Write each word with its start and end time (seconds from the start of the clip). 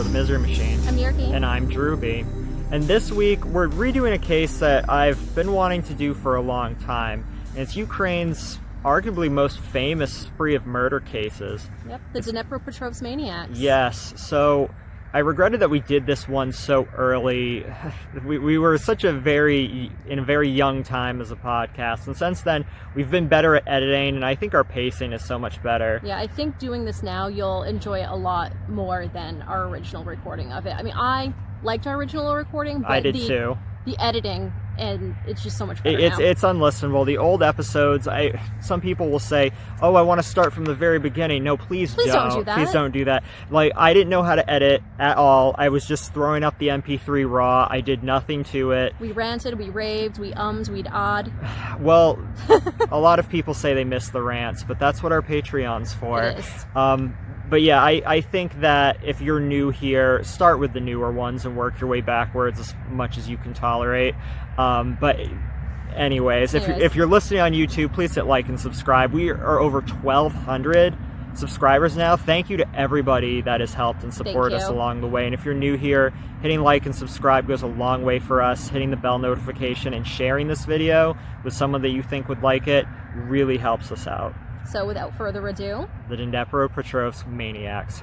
We're 0.00 0.04
the 0.04 0.10
Misery 0.12 0.38
Machine. 0.38 0.80
I'm 0.88 0.96
Yergy. 0.96 1.30
And 1.30 1.44
I'm 1.44 1.68
Drewby. 1.68 2.24
And 2.72 2.84
this 2.84 3.12
week, 3.12 3.44
we're 3.44 3.68
redoing 3.68 4.14
a 4.14 4.18
case 4.18 4.60
that 4.60 4.88
I've 4.88 5.34
been 5.34 5.52
wanting 5.52 5.82
to 5.82 5.94
do 5.94 6.14
for 6.14 6.36
a 6.36 6.40
long 6.40 6.74
time. 6.76 7.26
And 7.50 7.58
it's 7.58 7.76
Ukraine's 7.76 8.58
arguably 8.82 9.30
most 9.30 9.60
famous 9.60 10.10
spree 10.10 10.54
of 10.54 10.64
murder 10.64 11.00
cases. 11.00 11.68
Yep, 11.86 12.00
the 12.14 12.20
Dnepropetrovsk 12.20 13.02
maniacs. 13.02 13.58
Yes. 13.58 14.14
So 14.16 14.70
I 15.12 15.18
regretted 15.18 15.60
that 15.60 15.70
we 15.70 15.80
did 15.80 16.06
this 16.06 16.28
one 16.28 16.52
so 16.52 16.86
early. 16.96 17.64
We, 18.24 18.38
we 18.38 18.58
were 18.58 18.76
such 18.76 19.04
a 19.04 19.12
very 19.12 19.90
in 20.06 20.18
a 20.18 20.24
very 20.24 20.48
young 20.48 20.82
time 20.82 21.20
as 21.20 21.30
a 21.30 21.36
podcast, 21.36 22.06
and 22.06 22.16
since 22.16 22.42
then 22.42 22.66
we've 22.94 23.10
been 23.10 23.28
better 23.28 23.54
at 23.54 23.62
editing, 23.66 24.16
and 24.16 24.24
I 24.24 24.34
think 24.34 24.52
our 24.52 24.64
pacing 24.64 25.12
is 25.12 25.24
so 25.24 25.38
much 25.38 25.62
better. 25.62 26.00
Yeah, 26.04 26.18
I 26.18 26.26
think 26.26 26.58
doing 26.58 26.84
this 26.84 27.02
now 27.02 27.28
you'll 27.28 27.62
enjoy 27.62 28.00
it 28.00 28.08
a 28.08 28.16
lot 28.16 28.52
more 28.68 29.06
than 29.06 29.42
our 29.42 29.66
original 29.68 30.04
recording 30.04 30.52
of 30.52 30.66
it. 30.66 30.74
I 30.74 30.82
mean, 30.82 30.94
I 30.94 31.32
liked 31.62 31.86
our 31.86 31.96
original 31.96 32.34
recording, 32.34 32.82
but 32.82 32.90
I 32.90 33.00
did 33.00 33.14
the, 33.14 33.26
too. 33.26 33.58
The 33.86 33.96
editing 33.98 34.52
and 34.80 35.14
it's 35.26 35.42
just 35.42 35.58
so 35.58 35.66
much 35.66 35.82
better. 35.82 35.98
It's 35.98 36.18
now. 36.18 36.24
it's 36.24 36.42
unlistenable. 36.42 37.04
The 37.04 37.18
old 37.18 37.42
episodes, 37.42 38.08
I 38.08 38.40
some 38.60 38.80
people 38.80 39.10
will 39.10 39.18
say, 39.18 39.52
"Oh, 39.82 39.94
I 39.94 40.02
want 40.02 40.20
to 40.20 40.26
start 40.26 40.52
from 40.52 40.64
the 40.64 40.74
very 40.74 40.98
beginning." 40.98 41.44
No, 41.44 41.56
please, 41.56 41.94
please 41.94 42.06
don't. 42.06 42.30
don't 42.30 42.38
do 42.38 42.44
that. 42.44 42.56
Please 42.56 42.72
don't 42.72 42.90
do 42.90 43.04
that. 43.04 43.22
Like 43.50 43.72
I 43.76 43.92
didn't 43.92 44.08
know 44.08 44.22
how 44.22 44.34
to 44.34 44.50
edit 44.50 44.82
at 44.98 45.18
all. 45.18 45.54
I 45.58 45.68
was 45.68 45.86
just 45.86 46.14
throwing 46.14 46.42
up 46.42 46.58
the 46.58 46.68
MP3 46.68 47.30
raw. 47.30 47.68
I 47.70 47.82
did 47.82 48.02
nothing 48.02 48.42
to 48.44 48.72
it. 48.72 48.94
We 48.98 49.12
ranted, 49.12 49.58
we 49.58 49.68
raved, 49.68 50.18
we 50.18 50.32
ummed, 50.32 50.68
we'd 50.68 50.88
odd. 50.90 51.32
Well, 51.80 52.18
a 52.90 52.98
lot 52.98 53.18
of 53.18 53.30
people 53.30 53.54
say 53.54 53.72
they 53.72 53.84
miss 53.84 54.10
the 54.10 54.20
rants, 54.20 54.64
but 54.64 54.78
that's 54.78 55.02
what 55.02 55.12
our 55.12 55.22
Patreon's 55.22 55.94
for. 55.94 56.34
Um, 56.74 57.16
but 57.50 57.62
yeah, 57.62 57.82
I, 57.82 58.00
I 58.06 58.20
think 58.20 58.60
that 58.60 58.98
if 59.04 59.20
you're 59.20 59.40
new 59.40 59.70
here, 59.70 60.22
start 60.22 60.60
with 60.60 60.72
the 60.72 60.80
newer 60.80 61.10
ones 61.10 61.44
and 61.44 61.56
work 61.56 61.80
your 61.80 61.90
way 61.90 62.00
backwards 62.00 62.60
as 62.60 62.74
much 62.88 63.18
as 63.18 63.28
you 63.28 63.36
can 63.36 63.54
tolerate. 63.54 64.14
Um, 64.58 64.96
but 65.00 65.18
anyways, 65.94 66.54
if, 66.54 66.64
Anyways. 66.64 66.82
if 66.82 66.94
you're 66.94 67.06
listening 67.06 67.40
on 67.40 67.52
YouTube, 67.52 67.92
please 67.94 68.14
hit 68.14 68.26
like 68.26 68.48
and 68.48 68.58
subscribe. 68.58 69.12
We 69.12 69.30
are 69.30 69.58
over 69.58 69.80
1,200 69.80 70.96
subscribers 71.34 71.96
now. 71.96 72.16
Thank 72.16 72.50
you 72.50 72.56
to 72.58 72.74
everybody 72.74 73.40
that 73.42 73.60
has 73.60 73.74
helped 73.74 74.02
and 74.02 74.12
supported 74.12 74.56
us 74.56 74.68
along 74.68 75.00
the 75.00 75.06
way. 75.06 75.26
And 75.26 75.34
if 75.34 75.44
you're 75.44 75.54
new 75.54 75.76
here, 75.76 76.12
hitting 76.42 76.60
like 76.60 76.86
and 76.86 76.94
subscribe 76.94 77.46
goes 77.46 77.62
a 77.62 77.66
long 77.66 78.04
way 78.04 78.18
for 78.18 78.42
us. 78.42 78.68
Hitting 78.68 78.90
the 78.90 78.96
bell 78.96 79.18
notification 79.18 79.94
and 79.94 80.06
sharing 80.06 80.48
this 80.48 80.64
video 80.64 81.16
with 81.44 81.54
someone 81.54 81.82
that 81.82 81.90
you 81.90 82.02
think 82.02 82.28
would 82.28 82.42
like 82.42 82.66
it 82.68 82.86
really 83.14 83.58
helps 83.58 83.92
us 83.92 84.06
out. 84.06 84.34
So 84.68 84.86
without 84.86 85.16
further 85.16 85.46
ado, 85.48 85.88
The 86.08 86.16
Dnepropetrovsk 86.16 87.26
Maniacs. 87.26 88.02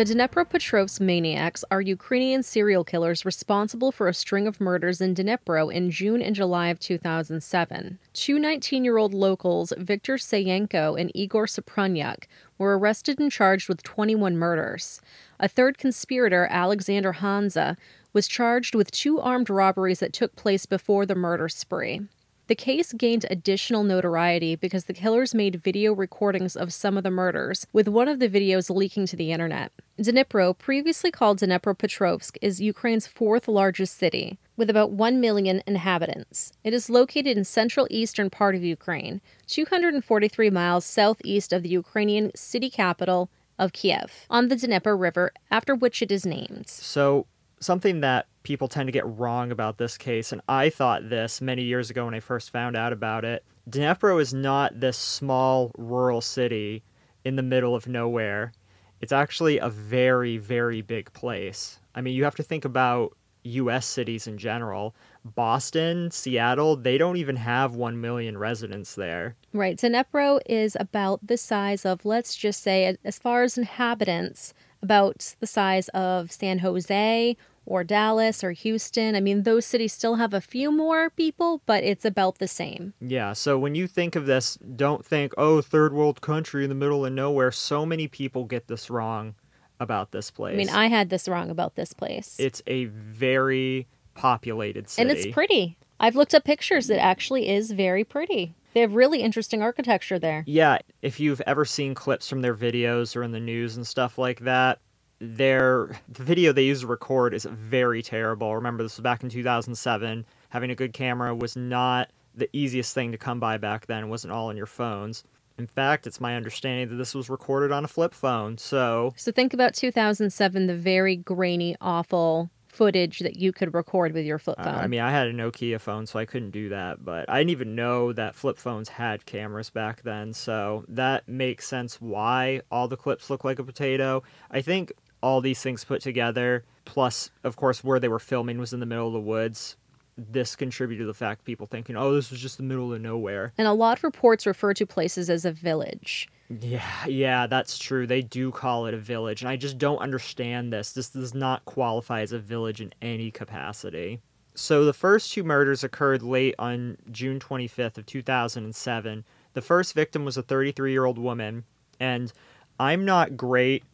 The 0.00 0.14
Dnepropetrovsk 0.14 0.98
maniacs 0.98 1.62
are 1.70 1.82
Ukrainian 1.82 2.42
serial 2.42 2.84
killers 2.84 3.26
responsible 3.26 3.92
for 3.92 4.08
a 4.08 4.14
string 4.14 4.46
of 4.46 4.58
murders 4.58 5.02
in 5.02 5.14
Dnipro 5.14 5.70
in 5.70 5.90
June 5.90 6.22
and 6.22 6.34
July 6.34 6.68
of 6.68 6.80
2007. 6.80 7.98
Two 8.14 8.38
19 8.38 8.82
year 8.82 8.96
old 8.96 9.12
locals, 9.12 9.74
Viktor 9.76 10.14
Sayenko 10.14 10.98
and 10.98 11.12
Igor 11.14 11.44
Suprunyuk, 11.44 12.24
were 12.56 12.78
arrested 12.78 13.20
and 13.20 13.30
charged 13.30 13.68
with 13.68 13.82
21 13.82 14.38
murders. 14.38 15.02
A 15.38 15.48
third 15.48 15.76
conspirator, 15.76 16.48
Alexander 16.50 17.12
Hanzha, 17.20 17.76
was 18.14 18.26
charged 18.26 18.74
with 18.74 18.90
two 18.90 19.20
armed 19.20 19.50
robberies 19.50 20.00
that 20.00 20.14
took 20.14 20.34
place 20.34 20.64
before 20.64 21.04
the 21.04 21.14
murder 21.14 21.50
spree. 21.50 22.00
The 22.50 22.56
case 22.56 22.92
gained 22.92 23.26
additional 23.30 23.84
notoriety 23.84 24.56
because 24.56 24.86
the 24.86 24.92
killers 24.92 25.32
made 25.36 25.62
video 25.62 25.92
recordings 25.92 26.56
of 26.56 26.72
some 26.72 26.96
of 26.96 27.04
the 27.04 27.10
murders, 27.12 27.64
with 27.72 27.86
one 27.86 28.08
of 28.08 28.18
the 28.18 28.28
videos 28.28 28.74
leaking 28.74 29.06
to 29.06 29.14
the 29.14 29.30
internet. 29.30 29.70
Dnipro, 30.00 30.58
previously 30.58 31.12
called 31.12 31.38
Dnepropetrovsk, 31.38 32.36
is 32.42 32.60
Ukraine's 32.60 33.06
fourth 33.06 33.46
largest 33.46 33.96
city, 33.96 34.40
with 34.56 34.68
about 34.68 34.90
1 34.90 35.20
million 35.20 35.62
inhabitants. 35.64 36.52
It 36.64 36.74
is 36.74 36.90
located 36.90 37.38
in 37.38 37.44
central 37.44 37.86
eastern 37.88 38.30
part 38.30 38.56
of 38.56 38.64
Ukraine, 38.64 39.20
243 39.46 40.50
miles 40.50 40.84
southeast 40.84 41.52
of 41.52 41.62
the 41.62 41.68
Ukrainian 41.68 42.32
city 42.34 42.68
capital 42.68 43.30
of 43.60 43.72
Kiev, 43.72 44.26
on 44.28 44.48
the 44.48 44.56
Dnieper 44.56 44.96
River, 44.96 45.30
after 45.52 45.76
which 45.76 46.02
it 46.02 46.10
is 46.10 46.26
named. 46.26 46.66
So, 46.66 47.26
something 47.60 48.00
that 48.00 48.26
people 48.42 48.68
tend 48.68 48.88
to 48.88 48.92
get 48.92 49.06
wrong 49.06 49.52
about 49.52 49.78
this 49.78 49.98
case, 49.98 50.32
and 50.32 50.40
I 50.48 50.70
thought 50.70 51.08
this 51.10 51.40
many 51.40 51.62
years 51.62 51.90
ago 51.90 52.06
when 52.06 52.14
I 52.14 52.20
first 52.20 52.50
found 52.50 52.76
out 52.76 52.92
about 52.92 53.24
it 53.24 53.44
Dnipro 53.68 54.20
is 54.20 54.34
not 54.34 54.80
this 54.80 54.98
small 54.98 55.70
rural 55.76 56.20
city 56.20 56.82
in 57.24 57.36
the 57.36 57.42
middle 57.42 57.74
of 57.74 57.86
nowhere. 57.86 58.52
It's 59.00 59.12
actually 59.12 59.58
a 59.58 59.68
very, 59.68 60.38
very 60.38 60.82
big 60.82 61.12
place. 61.12 61.78
I 61.94 62.00
mean, 62.00 62.14
you 62.14 62.24
have 62.24 62.34
to 62.36 62.42
think 62.42 62.64
about 62.64 63.16
US 63.42 63.86
cities 63.86 64.26
in 64.26 64.38
general. 64.38 64.94
Boston, 65.24 66.10
Seattle, 66.10 66.76
they 66.76 66.98
don't 66.98 67.16
even 67.16 67.36
have 67.36 67.74
1 67.74 68.00
million 68.00 68.38
residents 68.38 68.94
there. 68.94 69.36
Right. 69.52 69.76
Dnipro 69.76 70.40
is 70.46 70.76
about 70.80 71.26
the 71.26 71.36
size 71.36 71.86
of, 71.86 72.04
let's 72.04 72.34
just 72.34 72.62
say, 72.62 72.96
as 73.04 73.18
far 73.18 73.42
as 73.42 73.56
inhabitants, 73.56 74.52
about 74.82 75.34
the 75.40 75.46
size 75.46 75.88
of 75.88 76.32
San 76.32 76.60
Jose 76.60 77.36
or 77.66 77.84
Dallas 77.84 78.42
or 78.42 78.52
Houston. 78.52 79.14
I 79.14 79.20
mean, 79.20 79.42
those 79.44 79.64
cities 79.66 79.92
still 79.92 80.16
have 80.16 80.34
a 80.34 80.40
few 80.40 80.72
more 80.72 81.10
people, 81.10 81.62
but 81.66 81.84
it's 81.84 82.04
about 82.04 82.38
the 82.38 82.48
same. 82.48 82.94
Yeah, 83.00 83.32
so 83.32 83.58
when 83.58 83.74
you 83.74 83.86
think 83.86 84.16
of 84.16 84.26
this, 84.26 84.56
don't 84.76 85.04
think, 85.04 85.32
oh, 85.38 85.60
third 85.60 85.92
world 85.92 86.20
country 86.20 86.64
in 86.64 86.68
the 86.68 86.74
middle 86.74 87.06
of 87.06 87.12
nowhere. 87.12 87.52
So 87.52 87.86
many 87.86 88.08
people 88.08 88.44
get 88.44 88.68
this 88.68 88.90
wrong 88.90 89.34
about 89.78 90.12
this 90.12 90.30
place. 90.30 90.54
I 90.54 90.56
mean, 90.56 90.68
I 90.70 90.88
had 90.88 91.10
this 91.10 91.28
wrong 91.28 91.50
about 91.50 91.74
this 91.74 91.92
place. 91.92 92.36
It's 92.38 92.62
a 92.66 92.86
very 92.86 93.86
populated 94.14 94.88
city. 94.88 95.08
and 95.08 95.16
it's 95.16 95.32
pretty. 95.32 95.78
I've 95.98 96.16
looked 96.16 96.34
up 96.34 96.44
pictures. 96.44 96.90
It 96.90 96.96
actually 96.96 97.48
is 97.48 97.70
very 97.70 98.04
pretty. 98.04 98.54
They 98.72 98.80
have 98.80 98.94
really 98.94 99.22
interesting 99.22 99.62
architecture 99.62 100.18
there. 100.18 100.44
Yeah, 100.46 100.78
if 101.02 101.18
you've 101.18 101.40
ever 101.46 101.64
seen 101.64 101.94
clips 101.94 102.28
from 102.28 102.40
their 102.40 102.54
videos 102.54 103.16
or 103.16 103.22
in 103.22 103.32
the 103.32 103.40
news 103.40 103.76
and 103.76 103.86
stuff 103.86 104.16
like 104.16 104.40
that, 104.40 104.78
their 105.20 105.90
the 106.08 106.22
video 106.22 106.52
they 106.52 106.64
use 106.64 106.80
to 106.80 106.86
record 106.86 107.34
is 107.34 107.44
very 107.44 108.02
terrible. 108.02 108.54
Remember, 108.54 108.82
this 108.82 108.96
was 108.96 109.02
back 109.02 109.22
in 109.22 109.28
2007. 109.28 110.24
Having 110.48 110.70
a 110.70 110.74
good 110.74 110.92
camera 110.92 111.34
was 111.34 111.56
not 111.56 112.10
the 112.34 112.48
easiest 112.52 112.94
thing 112.94 113.12
to 113.12 113.18
come 113.18 113.38
by 113.38 113.58
back 113.58 113.86
then. 113.86 114.04
It 114.04 114.08
wasn't 114.08 114.32
all 114.32 114.48
on 114.48 114.56
your 114.56 114.66
phones. 114.66 115.24
In 115.58 115.66
fact, 115.66 116.06
it's 116.06 116.20
my 116.20 116.36
understanding 116.36 116.88
that 116.88 116.94
this 116.96 117.14
was 117.14 117.28
recorded 117.28 117.70
on 117.70 117.84
a 117.84 117.88
flip 117.88 118.14
phone. 118.14 118.56
So, 118.56 119.12
So 119.16 119.30
think 119.30 119.52
about 119.52 119.74
2007, 119.74 120.66
the 120.66 120.74
very 120.74 121.16
grainy, 121.16 121.76
awful 121.82 122.50
footage 122.68 123.18
that 123.18 123.36
you 123.36 123.52
could 123.52 123.74
record 123.74 124.14
with 124.14 124.24
your 124.24 124.38
flip 124.38 124.58
uh, 124.58 124.64
phone. 124.64 124.74
I 124.76 124.86
mean, 124.86 125.00
I 125.00 125.10
had 125.10 125.26
a 125.26 125.34
Nokia 125.34 125.78
phone, 125.78 126.06
so 126.06 126.18
I 126.18 126.24
couldn't 126.24 126.52
do 126.52 126.70
that. 126.70 127.04
But 127.04 127.28
I 127.28 127.38
didn't 127.38 127.50
even 127.50 127.74
know 127.74 128.14
that 128.14 128.34
flip 128.34 128.56
phones 128.56 128.88
had 128.88 129.26
cameras 129.26 129.68
back 129.68 130.02
then. 130.02 130.32
So 130.32 130.84
that 130.88 131.28
makes 131.28 131.66
sense 131.66 132.00
why 132.00 132.62
all 132.70 132.88
the 132.88 132.96
clips 132.96 133.28
look 133.28 133.44
like 133.44 133.58
a 133.58 133.64
potato. 133.64 134.22
I 134.50 134.62
think 134.62 134.92
all 135.22 135.40
these 135.40 135.62
things 135.62 135.84
put 135.84 136.00
together, 136.00 136.64
plus, 136.84 137.30
of 137.44 137.56
course, 137.56 137.84
where 137.84 138.00
they 138.00 138.08
were 138.08 138.18
filming 138.18 138.58
was 138.58 138.72
in 138.72 138.80
the 138.80 138.86
middle 138.86 139.06
of 139.06 139.12
the 139.12 139.20
woods. 139.20 139.76
This 140.16 140.54
contributed 140.56 141.04
to 141.04 141.06
the 141.06 141.14
fact 141.14 141.44
people 141.44 141.66
thinking, 141.66 141.96
oh, 141.96 142.14
this 142.14 142.30
was 142.30 142.40
just 142.40 142.56
the 142.58 142.62
middle 142.62 142.92
of 142.92 143.00
nowhere. 143.00 143.52
and 143.56 143.66
a 143.66 143.72
lot 143.72 143.98
of 143.98 144.04
reports 144.04 144.46
refer 144.46 144.74
to 144.74 144.84
places 144.84 145.30
as 145.30 145.44
a 145.44 145.52
village. 145.52 146.28
Yeah, 146.48 147.06
yeah, 147.06 147.46
that's 147.46 147.78
true. 147.78 148.06
They 148.06 148.22
do 148.22 148.50
call 148.50 148.86
it 148.86 148.92
a 148.94 148.98
village, 148.98 149.40
and 149.40 149.48
I 149.48 149.56
just 149.56 149.78
don't 149.78 149.98
understand 149.98 150.72
this. 150.72 150.92
This 150.92 151.10
does 151.10 151.32
not 151.32 151.64
qualify 151.64 152.22
as 152.22 152.32
a 152.32 152.38
village 152.38 152.80
in 152.80 152.92
any 153.00 153.30
capacity. 153.30 154.20
So 154.54 154.84
the 154.84 154.92
first 154.92 155.32
two 155.32 155.44
murders 155.44 155.84
occurred 155.84 156.22
late 156.22 156.56
on 156.58 156.98
June 157.10 157.38
25th 157.38 157.98
of 157.98 158.06
2007. 158.06 159.24
The 159.54 159.62
first 159.62 159.94
victim 159.94 160.24
was 160.24 160.36
a 160.36 160.42
33-year-old 160.42 161.18
woman, 161.18 161.64
and 162.00 162.32
I'm 162.80 163.04
not 163.04 163.36
great 163.36 163.84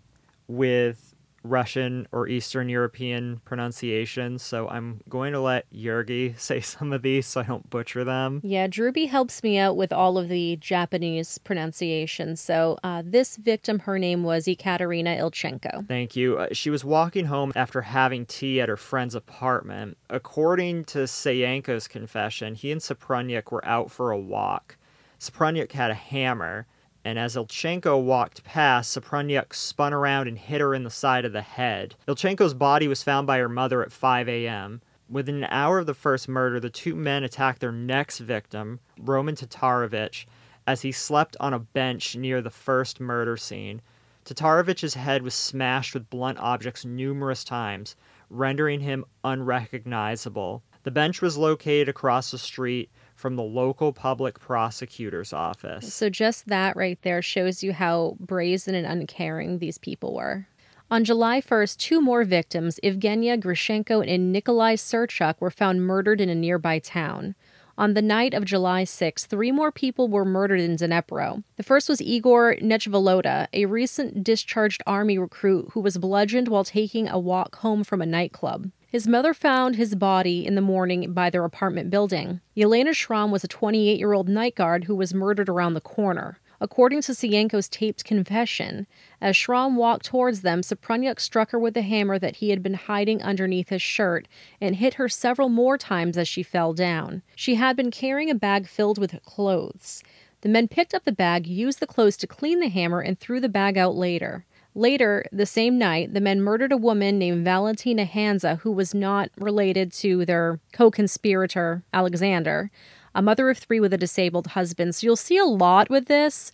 with 0.48 1.14
Russian 1.46 2.06
or 2.12 2.28
Eastern 2.28 2.68
European 2.68 3.40
pronunciations, 3.44 4.42
so 4.42 4.68
I'm 4.68 5.00
going 5.08 5.32
to 5.32 5.40
let 5.40 5.70
Yergy 5.72 6.38
say 6.38 6.60
some 6.60 6.92
of 6.92 7.02
these 7.02 7.26
so 7.26 7.40
I 7.40 7.44
don't 7.44 7.68
butcher 7.70 8.04
them. 8.04 8.40
Yeah, 8.44 8.66
Drewby 8.66 9.08
helps 9.08 9.42
me 9.42 9.58
out 9.58 9.76
with 9.76 9.92
all 9.92 10.18
of 10.18 10.28
the 10.28 10.56
Japanese 10.56 11.38
pronunciations. 11.38 12.40
So 12.40 12.78
uh, 12.82 13.02
this 13.04 13.36
victim, 13.36 13.80
her 13.80 13.98
name 13.98 14.22
was 14.22 14.46
Ekaterina 14.46 15.16
Ilchenko. 15.16 15.86
Thank 15.88 16.16
you. 16.16 16.38
Uh, 16.38 16.48
she 16.52 16.70
was 16.70 16.84
walking 16.84 17.26
home 17.26 17.52
after 17.54 17.82
having 17.82 18.26
tea 18.26 18.60
at 18.60 18.68
her 18.68 18.76
friend's 18.76 19.14
apartment. 19.14 19.96
According 20.10 20.84
to 20.86 21.00
Sayenko's 21.00 21.88
confession, 21.88 22.54
he 22.54 22.72
and 22.72 22.80
Suprunyuk 22.80 23.50
were 23.50 23.64
out 23.64 23.90
for 23.90 24.10
a 24.10 24.18
walk. 24.18 24.76
Suprunyuk 25.18 25.72
had 25.72 25.90
a 25.90 25.94
hammer, 25.94 26.66
and 27.06 27.20
as 27.20 27.36
Ilchenko 27.36 28.02
walked 28.02 28.42
past, 28.42 28.90
Suprunyuk 28.92 29.54
spun 29.54 29.92
around 29.92 30.26
and 30.26 30.36
hit 30.36 30.60
her 30.60 30.74
in 30.74 30.82
the 30.82 30.90
side 30.90 31.24
of 31.24 31.32
the 31.32 31.40
head. 31.40 31.94
Ilchenko's 32.08 32.52
body 32.52 32.88
was 32.88 33.04
found 33.04 33.28
by 33.28 33.38
her 33.38 33.48
mother 33.48 33.80
at 33.80 33.92
5 33.92 34.28
a.m. 34.28 34.82
Within 35.08 35.36
an 35.36 35.48
hour 35.48 35.78
of 35.78 35.86
the 35.86 35.94
first 35.94 36.28
murder, 36.28 36.58
the 36.58 36.68
two 36.68 36.96
men 36.96 37.22
attacked 37.22 37.60
their 37.60 37.70
next 37.70 38.18
victim, 38.18 38.80
Roman 38.98 39.36
Tatarovich, 39.36 40.26
as 40.66 40.82
he 40.82 40.90
slept 40.90 41.36
on 41.38 41.54
a 41.54 41.60
bench 41.60 42.16
near 42.16 42.42
the 42.42 42.50
first 42.50 42.98
murder 42.98 43.36
scene. 43.36 43.82
Tatarovich's 44.24 44.94
head 44.94 45.22
was 45.22 45.34
smashed 45.34 45.94
with 45.94 46.10
blunt 46.10 46.38
objects 46.40 46.84
numerous 46.84 47.44
times, 47.44 47.94
rendering 48.28 48.80
him 48.80 49.04
unrecognizable. 49.22 50.64
The 50.82 50.90
bench 50.90 51.22
was 51.22 51.38
located 51.38 51.88
across 51.88 52.32
the 52.32 52.38
street 52.38 52.90
from 53.16 53.34
the 53.34 53.42
local 53.42 53.92
public 53.92 54.38
prosecutor's 54.38 55.32
office. 55.32 55.92
So, 55.92 56.08
just 56.08 56.46
that 56.46 56.76
right 56.76 57.00
there 57.02 57.22
shows 57.22 57.62
you 57.64 57.72
how 57.72 58.16
brazen 58.20 58.74
and 58.74 58.86
uncaring 58.86 59.58
these 59.58 59.78
people 59.78 60.14
were. 60.14 60.46
On 60.88 61.02
July 61.02 61.40
1st, 61.40 61.78
two 61.78 62.00
more 62.00 62.22
victims, 62.22 62.78
Evgenia 62.84 63.40
Grishenko 63.40 64.06
and 64.06 64.30
Nikolai 64.30 64.76
Serchuk, 64.76 65.34
were 65.40 65.50
found 65.50 65.84
murdered 65.84 66.20
in 66.20 66.28
a 66.28 66.34
nearby 66.34 66.78
town. 66.78 67.34
On 67.78 67.94
the 67.94 68.02
night 68.02 68.32
of 68.32 68.44
July 68.44 68.84
6, 68.84 69.26
three 69.26 69.50
more 69.50 69.72
people 69.72 70.08
were 70.08 70.24
murdered 70.24 70.60
in 70.60 70.76
Dnipro. 70.76 71.42
The 71.56 71.62
first 71.62 71.88
was 71.88 72.00
Igor 72.00 72.56
Nechvoloda, 72.62 73.48
a 73.52 73.66
recent 73.66 74.22
discharged 74.22 74.82
army 74.86 75.18
recruit 75.18 75.70
who 75.72 75.80
was 75.80 75.98
bludgeoned 75.98 76.48
while 76.48 76.64
taking 76.64 77.08
a 77.08 77.18
walk 77.18 77.56
home 77.56 77.82
from 77.82 78.00
a 78.00 78.06
nightclub. 78.06 78.70
His 78.96 79.06
mother 79.06 79.34
found 79.34 79.76
his 79.76 79.94
body 79.94 80.46
in 80.46 80.54
the 80.54 80.62
morning 80.62 81.12
by 81.12 81.28
their 81.28 81.44
apartment 81.44 81.90
building. 81.90 82.40
Yelena 82.56 82.94
Shram 82.94 83.30
was 83.30 83.44
a 83.44 83.46
28 83.46 83.98
year 83.98 84.14
old 84.14 84.26
night 84.26 84.54
guard 84.54 84.84
who 84.84 84.94
was 84.94 85.12
murdered 85.12 85.50
around 85.50 85.74
the 85.74 85.82
corner. 85.82 86.38
According 86.62 87.02
to 87.02 87.12
Sayenko's 87.12 87.68
taped 87.68 88.06
confession, 88.06 88.86
as 89.20 89.36
Shram 89.36 89.74
walked 89.74 90.06
towards 90.06 90.40
them, 90.40 90.62
Suprunyuk 90.62 91.20
struck 91.20 91.50
her 91.50 91.58
with 91.58 91.76
a 91.76 91.82
hammer 91.82 92.18
that 92.18 92.36
he 92.36 92.48
had 92.48 92.62
been 92.62 92.72
hiding 92.72 93.22
underneath 93.22 93.68
his 93.68 93.82
shirt 93.82 94.28
and 94.62 94.76
hit 94.76 94.94
her 94.94 95.10
several 95.10 95.50
more 95.50 95.76
times 95.76 96.16
as 96.16 96.26
she 96.26 96.42
fell 96.42 96.72
down. 96.72 97.20
She 97.34 97.56
had 97.56 97.76
been 97.76 97.90
carrying 97.90 98.30
a 98.30 98.34
bag 98.34 98.66
filled 98.66 98.96
with 98.96 99.22
clothes. 99.26 100.02
The 100.40 100.48
men 100.48 100.68
picked 100.68 100.94
up 100.94 101.04
the 101.04 101.12
bag, 101.12 101.46
used 101.46 101.80
the 101.80 101.86
clothes 101.86 102.16
to 102.16 102.26
clean 102.26 102.60
the 102.60 102.70
hammer, 102.70 103.00
and 103.00 103.18
threw 103.18 103.40
the 103.40 103.50
bag 103.50 103.76
out 103.76 103.94
later. 103.94 104.46
Later, 104.76 105.24
the 105.32 105.46
same 105.46 105.78
night, 105.78 106.12
the 106.12 106.20
men 106.20 106.42
murdered 106.42 106.70
a 106.70 106.76
woman 106.76 107.18
named 107.18 107.44
Valentina 107.44 108.04
Hanzha, 108.04 108.60
who 108.60 108.70
was 108.70 108.94
not 108.94 109.30
related 109.38 109.90
to 109.94 110.24
their 110.24 110.60
co 110.72 110.90
conspirator, 110.90 111.82
Alexander 111.92 112.70
a 113.16 113.22
mother 113.22 113.48
of 113.48 113.58
three 113.58 113.80
with 113.80 113.94
a 113.94 113.98
disabled 113.98 114.48
husband. 114.48 114.94
So 114.94 115.06
you'll 115.06 115.16
see 115.16 115.38
a 115.38 115.44
lot 115.44 115.88
with 115.88 116.04
this. 116.04 116.52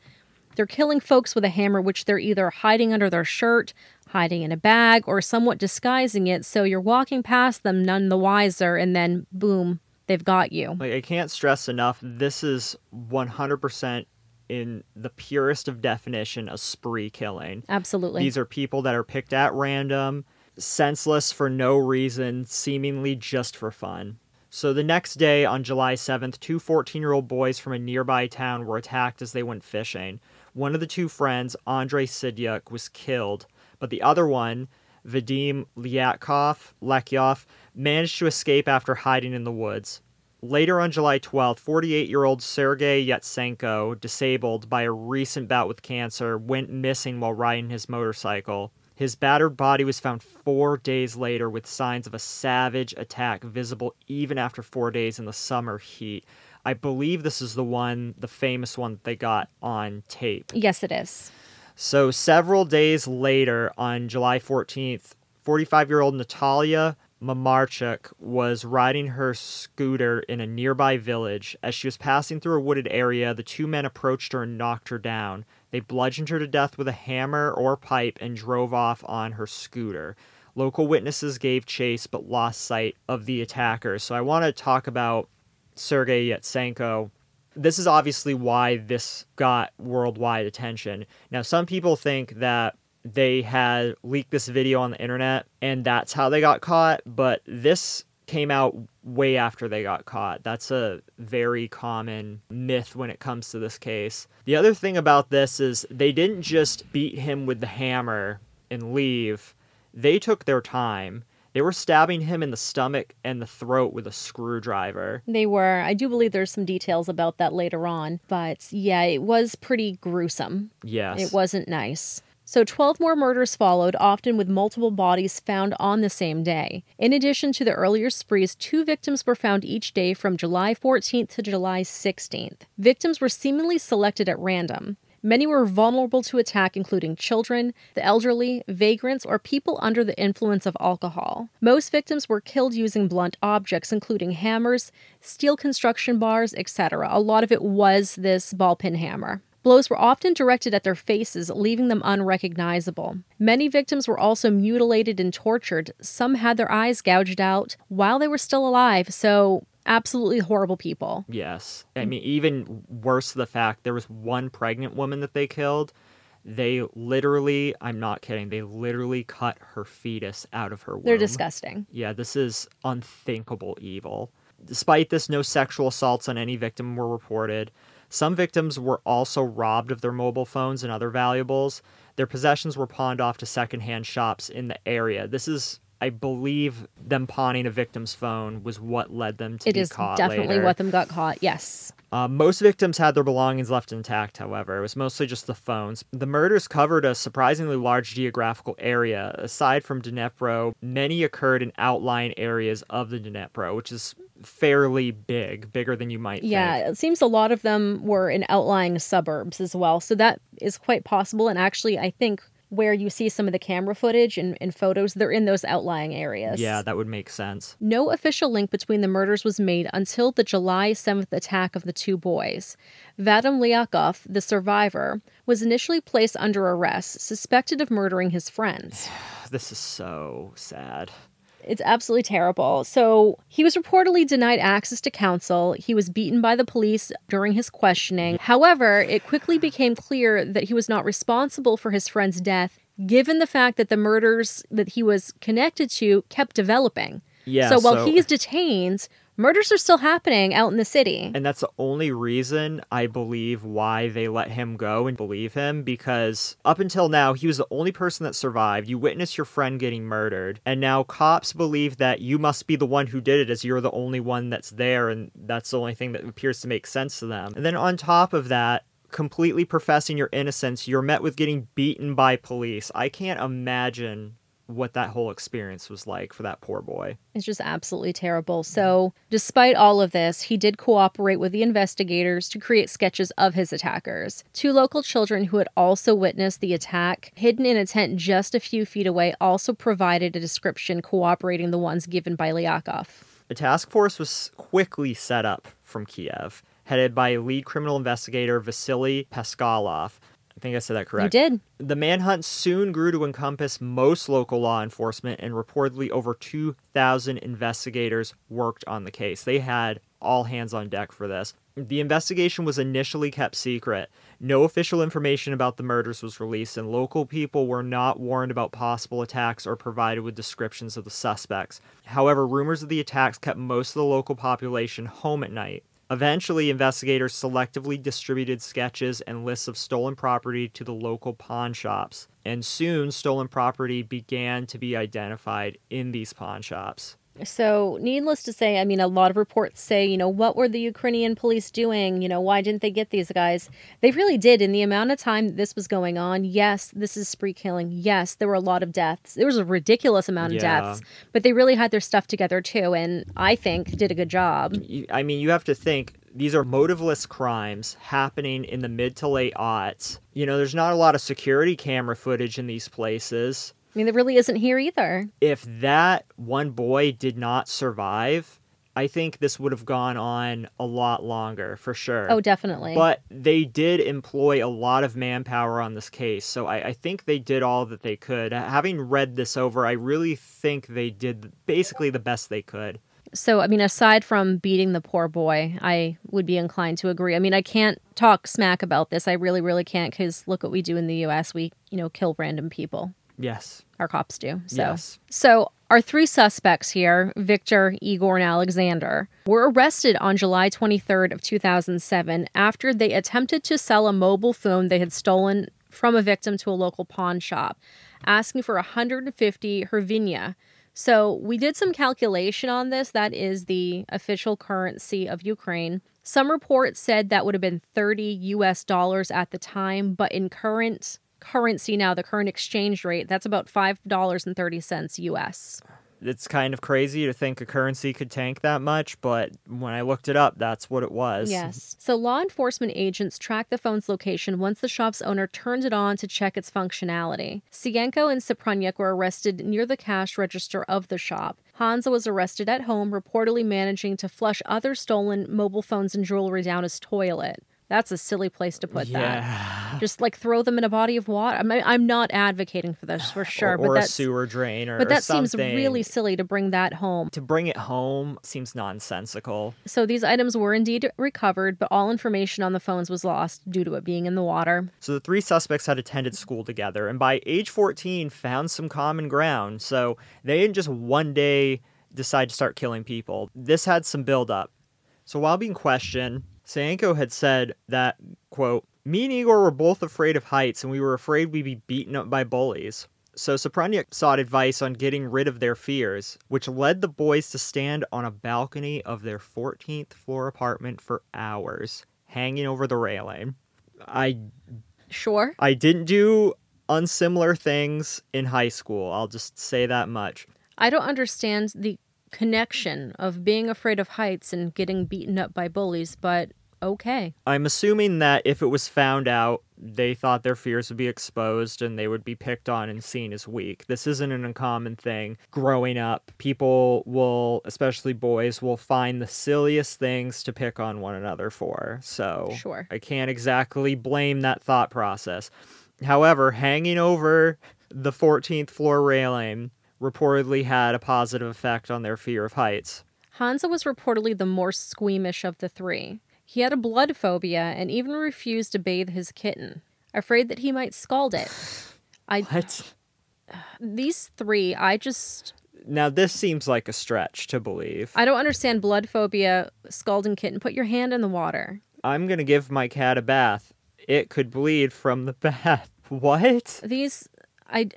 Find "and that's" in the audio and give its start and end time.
95.60-96.12, 251.34-251.60, 265.08-265.70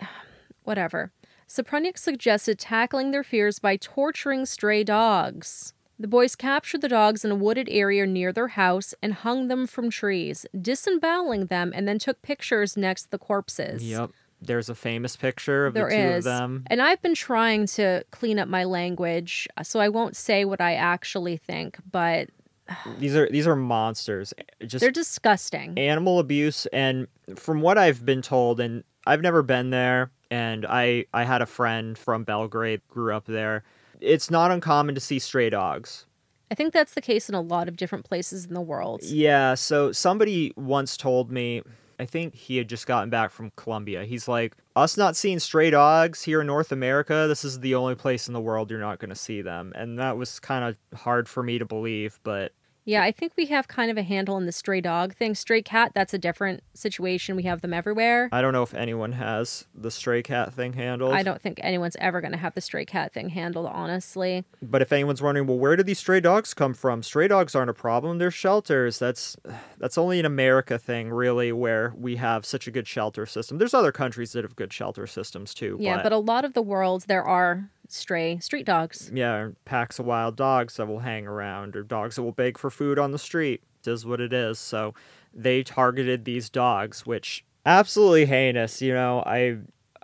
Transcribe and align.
whatever. 0.63 1.11
Suprunyuk 1.49 1.97
suggested 1.97 2.57
tackling 2.57 3.11
their 3.11 3.21
fears 3.21 3.59
by 3.59 3.75
torturing 3.75 4.45
stray 4.45 4.85
dogs. 4.85 5.73
The 5.97 6.07
boys 6.07 6.35
captured 6.35 6.81
the 6.81 6.89
dogs 6.89 7.23
in 7.23 7.31
a 7.31 7.35
wooded 7.35 7.69
area 7.69 8.05
near 8.05 8.33
their 8.33 8.49
house 8.49 8.93
and 9.01 9.13
hung 9.13 9.47
them 9.47 9.65
from 9.65 9.89
trees, 9.89 10.45
disemboweling 10.59 11.45
them, 11.45 11.71
and 11.73 11.87
then 11.87 11.99
took 11.99 12.21
pictures 12.21 12.75
next 12.75 13.03
to 13.03 13.11
the 13.11 13.17
corpses. 13.17 13.83
Yep. 13.83 14.11
There's 14.41 14.67
a 14.69 14.75
famous 14.75 15.15
picture 15.15 15.65
of 15.65 15.73
There 15.73 15.89
the 15.89 15.95
two 15.95 16.01
is. 16.01 16.25
of 16.25 16.37
them. 16.37 16.63
And 16.67 16.81
I've 16.81 17.01
been 17.01 17.15
trying 17.15 17.65
to 17.67 18.03
clean 18.11 18.37
up 18.37 18.49
my 18.49 18.65
language, 18.65 19.47
so 19.63 19.79
I 19.79 19.87
won't 19.89 20.15
say 20.17 20.43
what 20.43 20.59
I 20.59 20.75
actually 20.75 21.37
think, 21.37 21.77
but 21.89 22.29
These 22.99 23.15
are 23.15 23.29
these 23.29 23.47
are 23.47 23.55
monsters. 23.55 24.33
Just 24.65 24.81
they're 24.81 24.91
disgusting. 24.91 25.77
animal 25.77 26.19
abuse 26.19 26.65
and 26.67 27.07
from 27.35 27.61
what 27.61 27.77
I've 27.77 28.05
been 28.05 28.21
told 28.21 28.59
and 28.59 28.83
I've 29.05 29.21
never 29.21 29.43
been 29.43 29.69
there 29.69 30.11
and 30.31 30.65
I 30.65 31.05
I 31.13 31.23
had 31.23 31.41
a 31.41 31.45
friend 31.45 31.97
from 31.97 32.23
Belgrade 32.23 32.81
grew 32.89 33.13
up 33.15 33.25
there. 33.25 33.63
It's 34.01 34.29
not 34.29 34.51
uncommon 34.51 34.95
to 34.95 35.01
see 35.01 35.19
stray 35.19 35.49
dogs. 35.49 36.05
I 36.51 36.55
think 36.55 36.73
that's 36.73 36.93
the 36.93 37.01
case 37.01 37.27
in 37.27 37.35
a 37.35 37.41
lot 37.41 37.67
of 37.67 37.75
different 37.75 38.05
places 38.05 38.45
in 38.45 38.53
the 38.53 38.61
world. 38.61 39.03
Yeah, 39.03 39.55
so 39.55 39.91
somebody 39.91 40.53
once 40.55 40.95
told 40.95 41.31
me, 41.31 41.63
I 41.99 42.05
think 42.05 42.35
he 42.35 42.57
had 42.57 42.69
just 42.69 42.87
gotten 42.87 43.09
back 43.09 43.31
from 43.31 43.51
Colombia. 43.55 44.03
He's 44.03 44.27
like, 44.27 44.55
us 44.75 44.97
not 44.97 45.15
seeing 45.15 45.39
stray 45.39 45.71
dogs 45.71 46.21
here 46.21 46.41
in 46.41 46.47
North 46.47 46.71
America, 46.71 47.25
this 47.27 47.43
is 47.43 47.59
the 47.61 47.75
only 47.75 47.95
place 47.95 48.27
in 48.27 48.33
the 48.33 48.41
world 48.41 48.69
you're 48.69 48.79
not 48.79 48.99
going 48.99 49.09
to 49.09 49.15
see 49.15 49.41
them. 49.41 49.71
And 49.75 49.97
that 49.97 50.17
was 50.17 50.39
kind 50.39 50.65
of 50.65 50.99
hard 50.99 51.27
for 51.27 51.41
me 51.41 51.57
to 51.57 51.65
believe, 51.65 52.19
but 52.23 52.51
Yeah, 52.87 53.01
I 53.01 53.11
think 53.11 53.33
we 53.35 53.47
have 53.47 53.67
kind 53.67 53.89
of 53.89 53.97
a 53.97 54.03
handle 54.03 54.35
on 54.35 54.45
the 54.45 54.51
stray 54.51 54.79
dog 54.79 55.15
thing. 55.15 55.33
Stray 55.33 55.63
cat, 55.63 55.91
that's 55.95 56.13
a 56.13 56.19
different 56.19 56.63
situation. 56.75 57.35
We 57.35 57.43
have 57.43 57.61
them 57.61 57.73
everywhere. 57.73 58.29
I 58.31 58.41
don't 58.43 58.53
know 58.53 58.61
if 58.61 58.75
anyone 58.75 59.13
has 59.13 59.65
the 59.73 59.89
stray 59.89 60.21
cat 60.21 60.53
thing 60.53 60.73
handled. 60.73 61.13
I 61.13 61.23
don't 61.23 61.41
think 61.41 61.59
anyone's 61.63 61.97
ever 61.99 62.21
going 62.21 62.33
to 62.33 62.37
have 62.37 62.53
the 62.53 62.61
stray 62.61 62.85
cat 62.85 63.11
thing 63.11 63.29
handled, 63.29 63.65
honestly. 63.65 64.45
But 64.61 64.83
if 64.83 64.93
anyone's 64.93 65.21
wondering, 65.21 65.47
well, 65.47 65.57
where 65.57 65.75
do 65.75 65.81
these 65.81 65.97
stray 65.97 66.19
dogs 66.19 66.53
come 66.53 66.75
from? 66.75 67.01
Stray 67.01 67.27
dogs 67.27 67.55
aren't 67.55 67.71
a 67.71 67.73
problem. 67.73 68.19
They're 68.19 68.29
shelters. 68.29 68.99
That's 68.99 69.35
that's 69.79 69.97
only 69.97 70.19
an 70.19 70.25
America 70.25 70.77
thing, 70.77 71.09
really, 71.09 71.51
where 71.51 71.91
we 71.97 72.17
have 72.17 72.45
such 72.45 72.67
a 72.67 72.71
good 72.71 72.87
shelter 72.87 73.25
system. 73.25 73.57
There's 73.57 73.73
other 73.73 73.91
countries 73.91 74.33
that 74.33 74.43
have 74.43 74.55
good 74.55 74.71
shelter 74.71 75.07
systems 75.07 75.55
too. 75.55 75.77
Yeah, 75.79 76.03
but 76.03 76.11
a 76.11 76.17
lot 76.17 76.45
of 76.45 76.53
the 76.53 76.61
world, 76.61 77.05
there 77.07 77.23
are 77.23 77.71
stray 77.89 78.39
street 78.39 78.65
dogs. 78.65 79.11
yeah, 79.13 79.49
packs 79.65 79.99
of 79.99 80.05
wild 80.05 80.35
dogs 80.35 80.77
that 80.77 80.87
will 80.87 80.99
hang 80.99 81.27
around, 81.27 81.75
or 81.75 81.83
dogs 81.83 82.15
that 82.15 82.23
will 82.23 82.31
beg 82.31 82.57
for 82.57 82.69
food 82.69 82.99
on 82.99 83.11
the 83.11 83.19
street. 83.19 83.61
It 83.85 83.91
is 83.91 84.05
what 84.05 84.19
it 84.19 84.33
is. 84.33 84.57
So 84.59 84.93
they 85.33 85.63
targeted 85.63 86.25
these 86.25 86.49
dogs, 86.49 87.05
which 87.05 87.45
absolutely 87.65 88.25
heinous. 88.25 88.81
You 88.81 88.93
know, 88.93 89.23
I. 89.25 89.57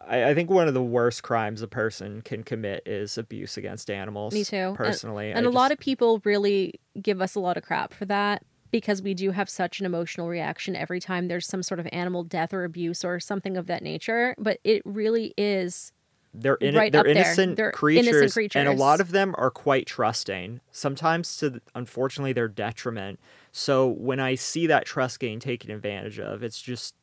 I 0.08 0.30
I 0.30 0.34
think 0.34 0.50
one 0.50 0.68
of 0.68 0.74
the 0.74 0.82
worst 0.82 1.22
crimes 1.22 1.62
a 1.62 1.68
person 1.68 2.24
can 2.24 2.44
commit 2.44 2.82
is 2.88 3.20
abuse 3.20 3.56
against 3.56 3.92
animals. 3.92 4.34
Me 4.34 4.44
too. 4.44 4.74
Personally, 4.76 5.32
And 5.32 5.46
a 5.46 5.52
lot 5.52 5.72
of 5.72 5.78
people 5.78 6.20
really 6.26 6.74
give 7.00 7.22
us 7.22 7.36
a 7.36 7.40
lot 7.40 7.56
of 7.56 7.62
crap 7.62 7.94
for 7.94 8.06
that 8.06 8.44
because 8.72 9.04
we 9.04 9.14
do 9.14 9.30
have 9.30 9.48
such 9.48 9.80
an 9.80 9.86
emotional 9.86 10.28
reaction 10.28 10.76
every 10.76 11.00
time 11.00 11.28
there's 11.28 11.46
some 11.46 11.62
sort 11.62 11.80
of 11.80 11.88
animal 11.92 12.24
death 12.24 12.52
or 12.52 12.64
abuse 12.64 13.06
or 13.06 13.20
something 13.20 13.56
of 13.56 13.68
that 13.68 13.84
nature. 13.84 14.34
But 14.40 14.58
it 14.64 14.82
really 14.86 15.36
is 15.38 15.92
they're 16.34 16.56
in, 16.56 16.76
right 16.76 16.92
they're 16.92 17.06
innocent, 17.06 17.58
They're 17.58 17.72
creatures, 17.72 18.38
innocent 18.38 18.56
and 18.56 18.68
a 18.68 18.74
lot 18.74 19.02
of 19.02 19.12
them 19.12 19.36
are 19.38 19.52
quite 19.52 19.86
trusting. 19.86 20.62
Sometimes 20.72 21.38
to 21.38 21.62
unfortunately 21.76 22.34
their 22.34 22.48
detriment. 22.48 23.20
So 23.52 23.88
when 23.88 24.20
I 24.20 24.36
see 24.36 24.68
that 24.68 24.86
trust 24.86 25.20
getting 25.20 25.40
taken 25.40 25.72
advantage 25.72 26.20
of, 26.20 26.42
it's 26.44 26.62
just 26.62 26.96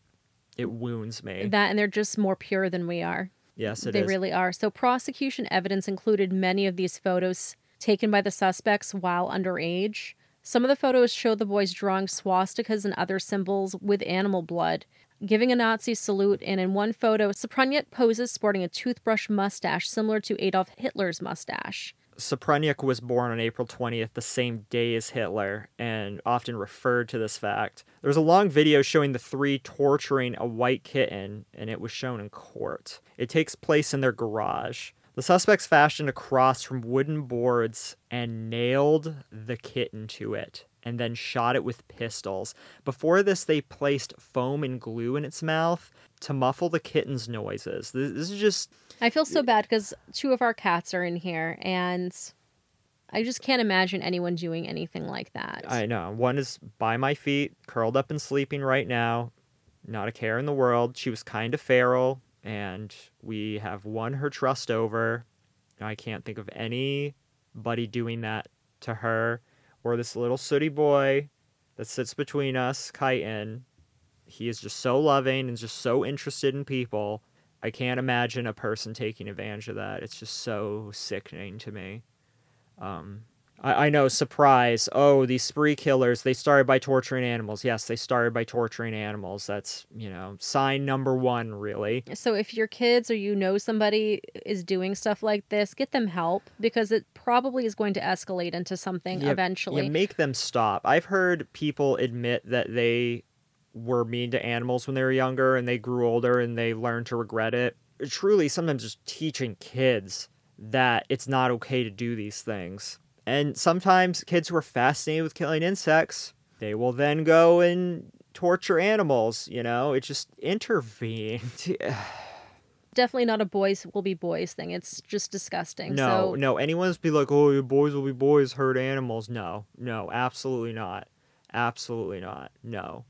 it 0.57 0.71
wounds 0.71 1.23
me. 1.23 1.47
that, 1.47 1.71
and 1.71 1.79
they're 1.79 1.87
just 1.87 2.19
more 2.19 2.37
pure 2.37 2.69
than 2.69 2.87
we 2.87 3.03
are. 3.03 3.31
yes, 3.57 3.85
it 3.85 3.89
is. 3.89 3.93
they 3.93 4.03
really 4.03 4.33
are. 4.33 4.53
So, 4.53 4.71
prosecution 4.71 5.47
evidence 5.51 5.87
included 5.89 6.33
many 6.33 6.67
of 6.67 6.77
these 6.77 6.99
photos 6.99 7.55
taken 7.79 8.11
by 8.11 8.21
the 8.21 8.31
suspects 8.31 8.93
while 8.93 9.31
underage. 9.31 10.15
Some 10.43 10.65
of 10.65 10.69
the 10.69 10.77
photos 10.77 11.13
show 11.13 11.35
the 11.35 11.45
boys 11.45 11.73
drawing 11.73 12.07
swastikas 12.07 12.85
and 12.85 12.95
other 12.95 13.19
symbols 13.19 13.77
with 13.83 14.03
animal 14.07 14.43
blood, 14.43 14.87
giving 15.25 15.53
a 15.53 15.57
Nazi 15.57 15.95
salute, 15.95 16.43
and 16.45 16.61
in 16.61 16.75
one 16.75 16.93
photo, 16.93 17.31
Suprunyuk 17.31 17.91
poses 17.91 18.31
sporting 18.31 18.63
a 18.63 18.69
toothbrush 18.69 19.29
mustache 19.29 19.89
similar 19.89 20.21
to 20.21 20.43
Adolf 20.43 20.71
Hitler's 20.77 21.21
mustache. 21.21 21.95
Suprunyuk 22.17 22.83
was 22.83 22.99
born 22.99 23.31
on 23.31 23.39
April 23.39 23.67
20th, 23.67 24.11
the 24.15 24.21
same 24.21 24.67
day 24.71 24.97
as 24.97 25.11
Hitler, 25.11 25.69
and 25.79 26.21
often 26.27 26.57
referred 26.57 27.09
to 27.11 27.19
this 27.19 27.39
fact. 27.39 27.85
There 28.03 28.09
was 28.09 28.17
a 28.17 28.21
long 28.21 28.51
video 28.51 28.83
showing 28.83 29.13
the 29.13 29.21
three 29.21 29.61
torturing 29.61 30.35
a 30.39 30.47
white 30.47 30.83
kitten, 30.83 31.45
and 31.55 31.71
it 31.71 31.81
was 31.81 31.93
shown 31.93 32.21
in 32.21 32.29
court. 32.29 33.01
It 33.17 33.29
takes 33.29 33.55
place 33.55 33.95
in 33.95 34.01
their 34.01 34.13
garage. 34.13 34.91
The 35.15 35.23
suspects 35.23 35.67
fashioned 35.67 36.09
a 36.09 36.13
cross 36.13 36.63
from 36.63 36.81
wooden 36.81 37.23
boards 37.23 37.97
and 38.11 38.51
nailed 38.51 39.15
the 39.31 39.57
kitten 39.57 40.07
to 40.09 40.35
it, 40.35 40.65
and 40.89 40.99
then 40.99 41.15
shot 41.15 41.55
it 41.55 41.63
with 41.63 41.87
pistols. 41.89 42.55
Before 42.85 43.23
this, 43.23 43.45
they 43.45 43.61
placed 43.61 44.15
foam 44.19 44.65
and 44.65 44.81
glue 44.81 45.17
in 45.17 45.25
its 45.25 45.43
mouth 45.43 45.93
to 46.21 46.33
muffle 46.33 46.71
the 46.71 46.81
kitten's 46.81 47.29
noises. 47.29 47.91
This, 47.91 48.13
this 48.13 48.31
is 48.31 48.41
just 48.41 48.73
I 49.03 49.11
feel 49.11 49.27
so 49.27 49.43
bad 49.43 49.65
because 49.65 49.93
two 50.13 50.33
of 50.33 50.41
our 50.41 50.55
cats 50.55 50.95
are 50.95 51.05
in 51.05 51.17
here, 51.17 51.59
and 51.61 52.17
I 53.11 53.23
just 53.23 53.43
can't 53.43 53.61
imagine 53.61 54.01
anyone 54.01 54.35
doing 54.35 54.67
anything 54.67 55.07
like 55.07 55.33
that. 55.35 55.67
I 55.69 55.85
know. 55.85 56.11
One 56.11 56.39
is 56.39 56.59
by 56.79 56.97
my 56.97 57.15
feet, 57.15 57.53
curled 57.67 57.97
up 57.97 58.11
and 58.11 58.21
sleeping 58.21 58.63
right 58.63 58.89
now. 58.89 59.31
Not 59.87 60.09
a 60.09 60.13
care 60.13 60.39
in 60.39 60.47
the 60.47 60.55
world. 60.55 60.97
She 60.97 61.11
was 61.11 61.23
kind 61.23 61.53
of 61.53 61.61
feral, 61.61 62.21
and 62.43 62.95
we 63.23 63.59
have 63.59 63.85
won 63.85 64.15
her 64.15 64.31
trust 64.31 64.71
over. 64.71 65.27
I 65.81 65.95
can't 65.95 66.25
think 66.25 66.39
of 66.39 66.49
anybody 66.53 67.87
doing 67.87 68.23
that 68.23 68.49
to 68.81 68.95
her 68.95 69.43
or 69.89 69.97
this 69.97 70.15
little 70.15 70.37
sooty 70.37 70.69
boy 70.69 71.29
that 71.77 71.87
sits 71.87 72.13
between 72.13 72.57
us, 72.57 72.93
Chitin. 72.97 73.65
He 74.27 74.49
is 74.49 74.61
just 74.61 74.81
so 74.81 75.01
loving 75.01 75.49
and 75.49 75.57
just 75.57 75.79
so 75.79 76.05
interested 76.05 76.55
in 76.55 76.65
people. 76.65 77.23
I 77.63 77.71
can't 77.71 77.99
imagine 77.99 78.47
a 78.47 78.53
person 78.53 78.93
taking 78.93 79.29
advantage 79.29 79.69
of 79.69 79.77
that. 79.77 80.03
It's 80.03 80.19
just 80.19 80.41
so 80.41 80.91
sickening 80.93 81.59
to 81.59 81.73
me. 81.73 82.03
Um, 82.79 83.23
I, 83.61 83.87
I 83.87 83.91
know, 83.91 84.09
surprise. 84.09 84.89
Oh, 84.93 85.27
these 85.27 85.43
spree 85.43 85.77
killers, 85.77 86.23
they 86.23 86.33
started 86.33 86.67
by 86.67 86.79
torturing 86.79 87.25
animals. 87.25 87.65
Yes, 87.65 87.87
they 87.87 87.97
started 87.97 88.33
by 88.33 88.45
torturing 88.45 88.95
animals. 88.95 89.47
That's, 89.47 89.87
you 89.95 90.11
know, 90.11 90.37
sign 90.39 90.85
number 90.85 91.17
one, 91.17 91.55
really. 91.55 92.05
So 92.15 92.35
if 92.35 92.55
your 92.55 92.67
kids 92.67 93.11
or 93.11 93.15
you 93.15 93.35
know 93.35 93.59
somebody 93.59 94.21
is 94.47 94.65
doing 94.65 94.95
stuff 94.95 95.23
like 95.23 95.49
this, 95.49 95.75
get 95.75 95.93
them 95.93 96.07
help 96.07 96.51
because 96.61 96.93
it 96.93 97.05
probably 97.15 97.67
is 97.67 97.75
going 97.75 97.95
to 97.95 98.01
escalate 98.01 98.53
into 98.53 98.77
something 98.77 99.21
Yeah, 99.21 99.31
eventually. 99.31 99.85
Yeah, 99.85 99.91
make 99.91 100.17
them 100.17 100.35
stop. 100.35 100.83
I've 100.85 101.07
heard 101.07 101.53
people 101.53 101.97
admit 101.97 102.49
that 102.49 102.73
they 102.73 103.25
were 103.75 104.05
mean 104.05 104.31
to 104.33 104.45
animals 104.45 104.87
when 104.87 104.95
they 104.95 105.03
were 105.03 105.13
younger 105.13 105.57
and 105.57 105.67
they 105.67 105.79
grew 105.79 106.07
older 106.07 106.41
and 106.41 106.57
they 106.57 106.75
learned 106.75 107.07
to 107.07 107.17
regret 107.17 107.55
it. 107.55 107.77
Truly, 108.09 108.49
sometimes 108.49 108.83
just 108.83 109.05
teaching 109.07 109.57
kids 109.59 110.29
that 110.59 111.07
it's 111.09 111.29
not 111.29 111.51
okay 111.51 111.85
to 111.85 111.91
do 111.91 112.17
these 112.17 112.43
things. 112.43 112.99
And 113.29 113.59
sometimes 113.59 114.25
kids 114.25 114.49
who 114.49 114.57
are 114.57 114.63
fascinated 114.63 115.23
with 115.23 115.35
killing 115.35 115.63
insects, 115.63 116.33
they 116.61 116.75
will 116.75 116.95
then 116.95 117.25
go 117.25 117.61
and 117.61 118.11
torture 118.33 118.79
animals, 118.79 119.47
you 119.53 119.63
know? 119.63 119.93
It 119.93 120.01
just 120.01 120.31
intervene. 120.39 121.43
Definitely 122.95 123.27
not 123.27 123.43
a 123.43 123.45
boys 123.45 123.87
will 123.93 124.01
be 124.01 124.15
boys 124.15 124.55
thing. 124.55 124.71
It's 124.71 125.03
just 125.03 125.31
disgusting. 125.31 125.95
No, 125.95 126.31
so 126.31 126.35
no. 126.37 126.57
Anyone's 126.57 126.97
be 126.97 127.11
like, 127.11 127.31
oh, 127.31 127.51
your 127.51 127.63
boys 127.63 127.93
will 127.93 128.03
be 128.03 128.13
boys, 128.13 128.55
hurt 128.55 128.79
animals. 128.79 129.29
No, 129.29 129.67
no, 129.77 130.11
absolutely 130.11 130.73
not. 130.73 131.07
Absolutely 131.53 132.21
not. 132.21 132.51
No. 132.63 133.05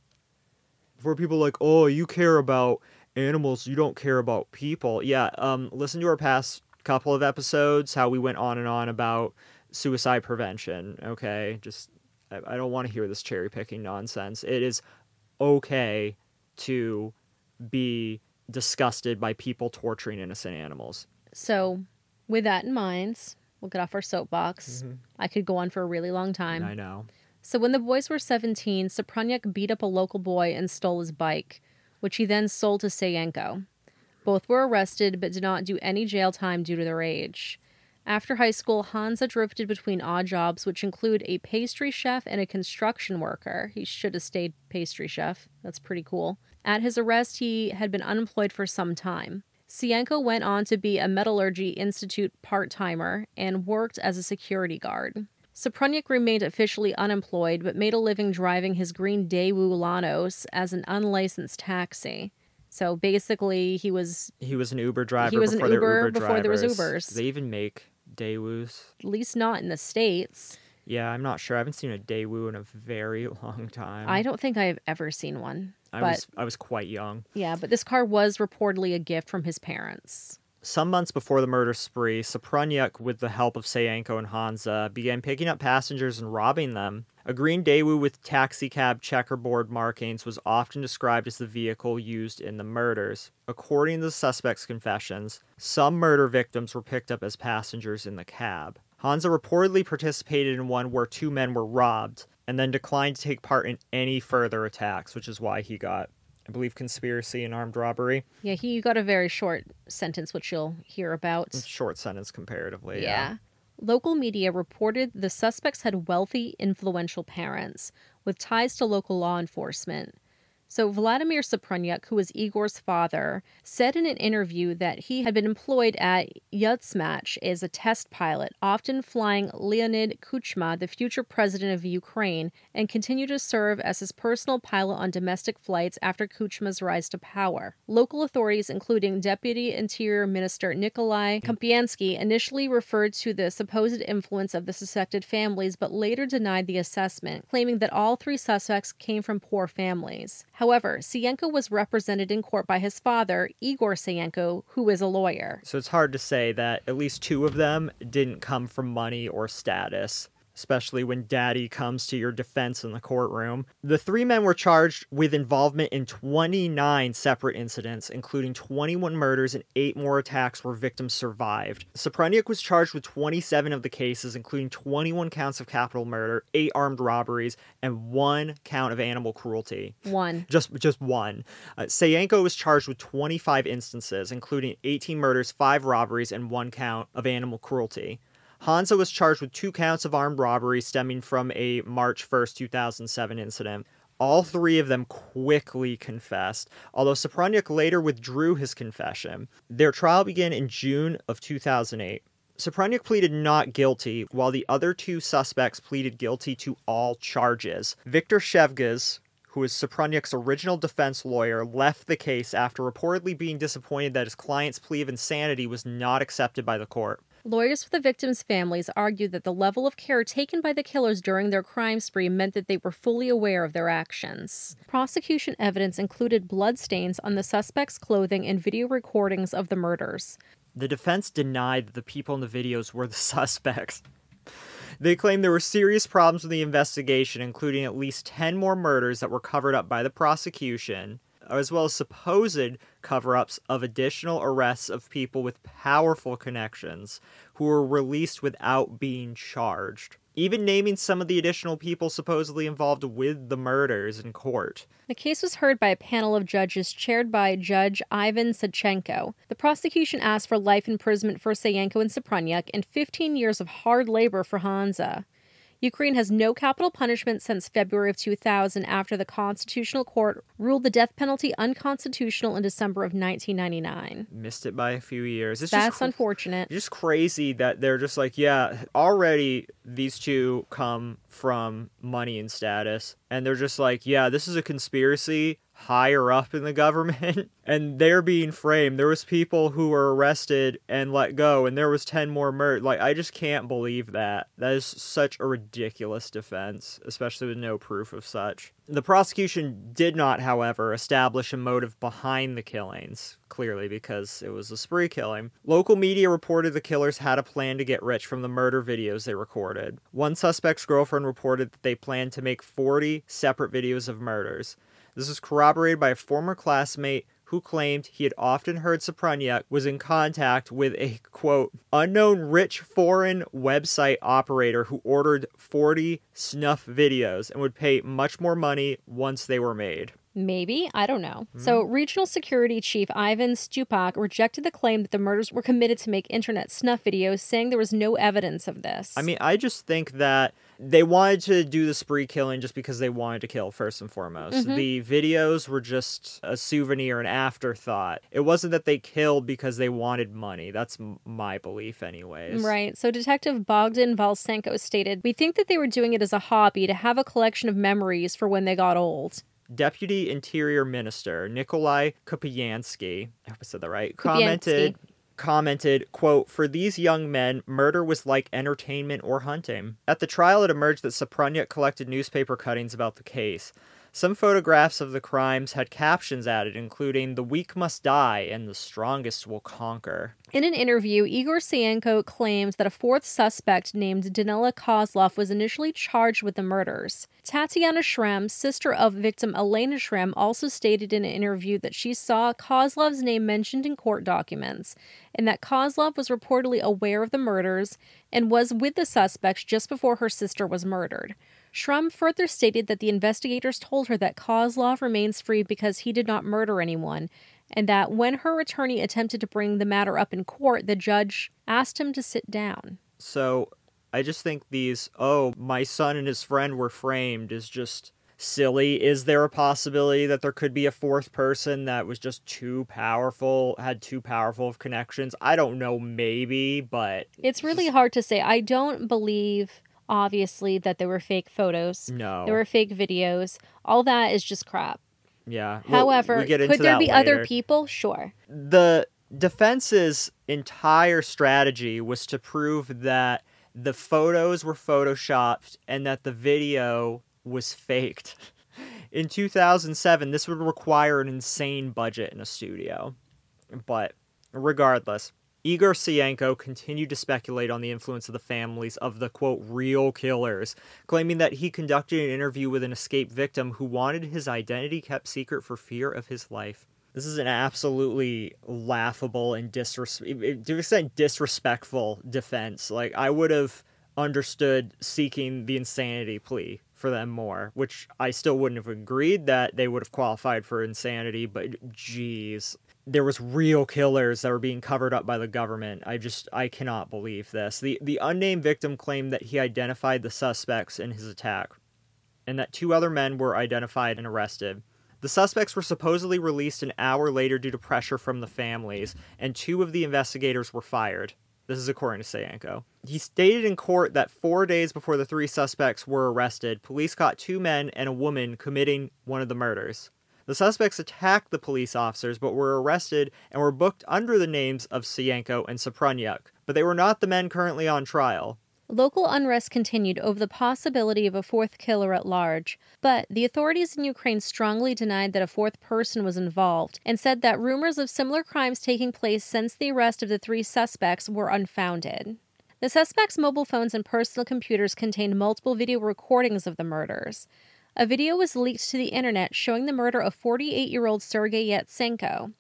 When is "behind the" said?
302.00-302.62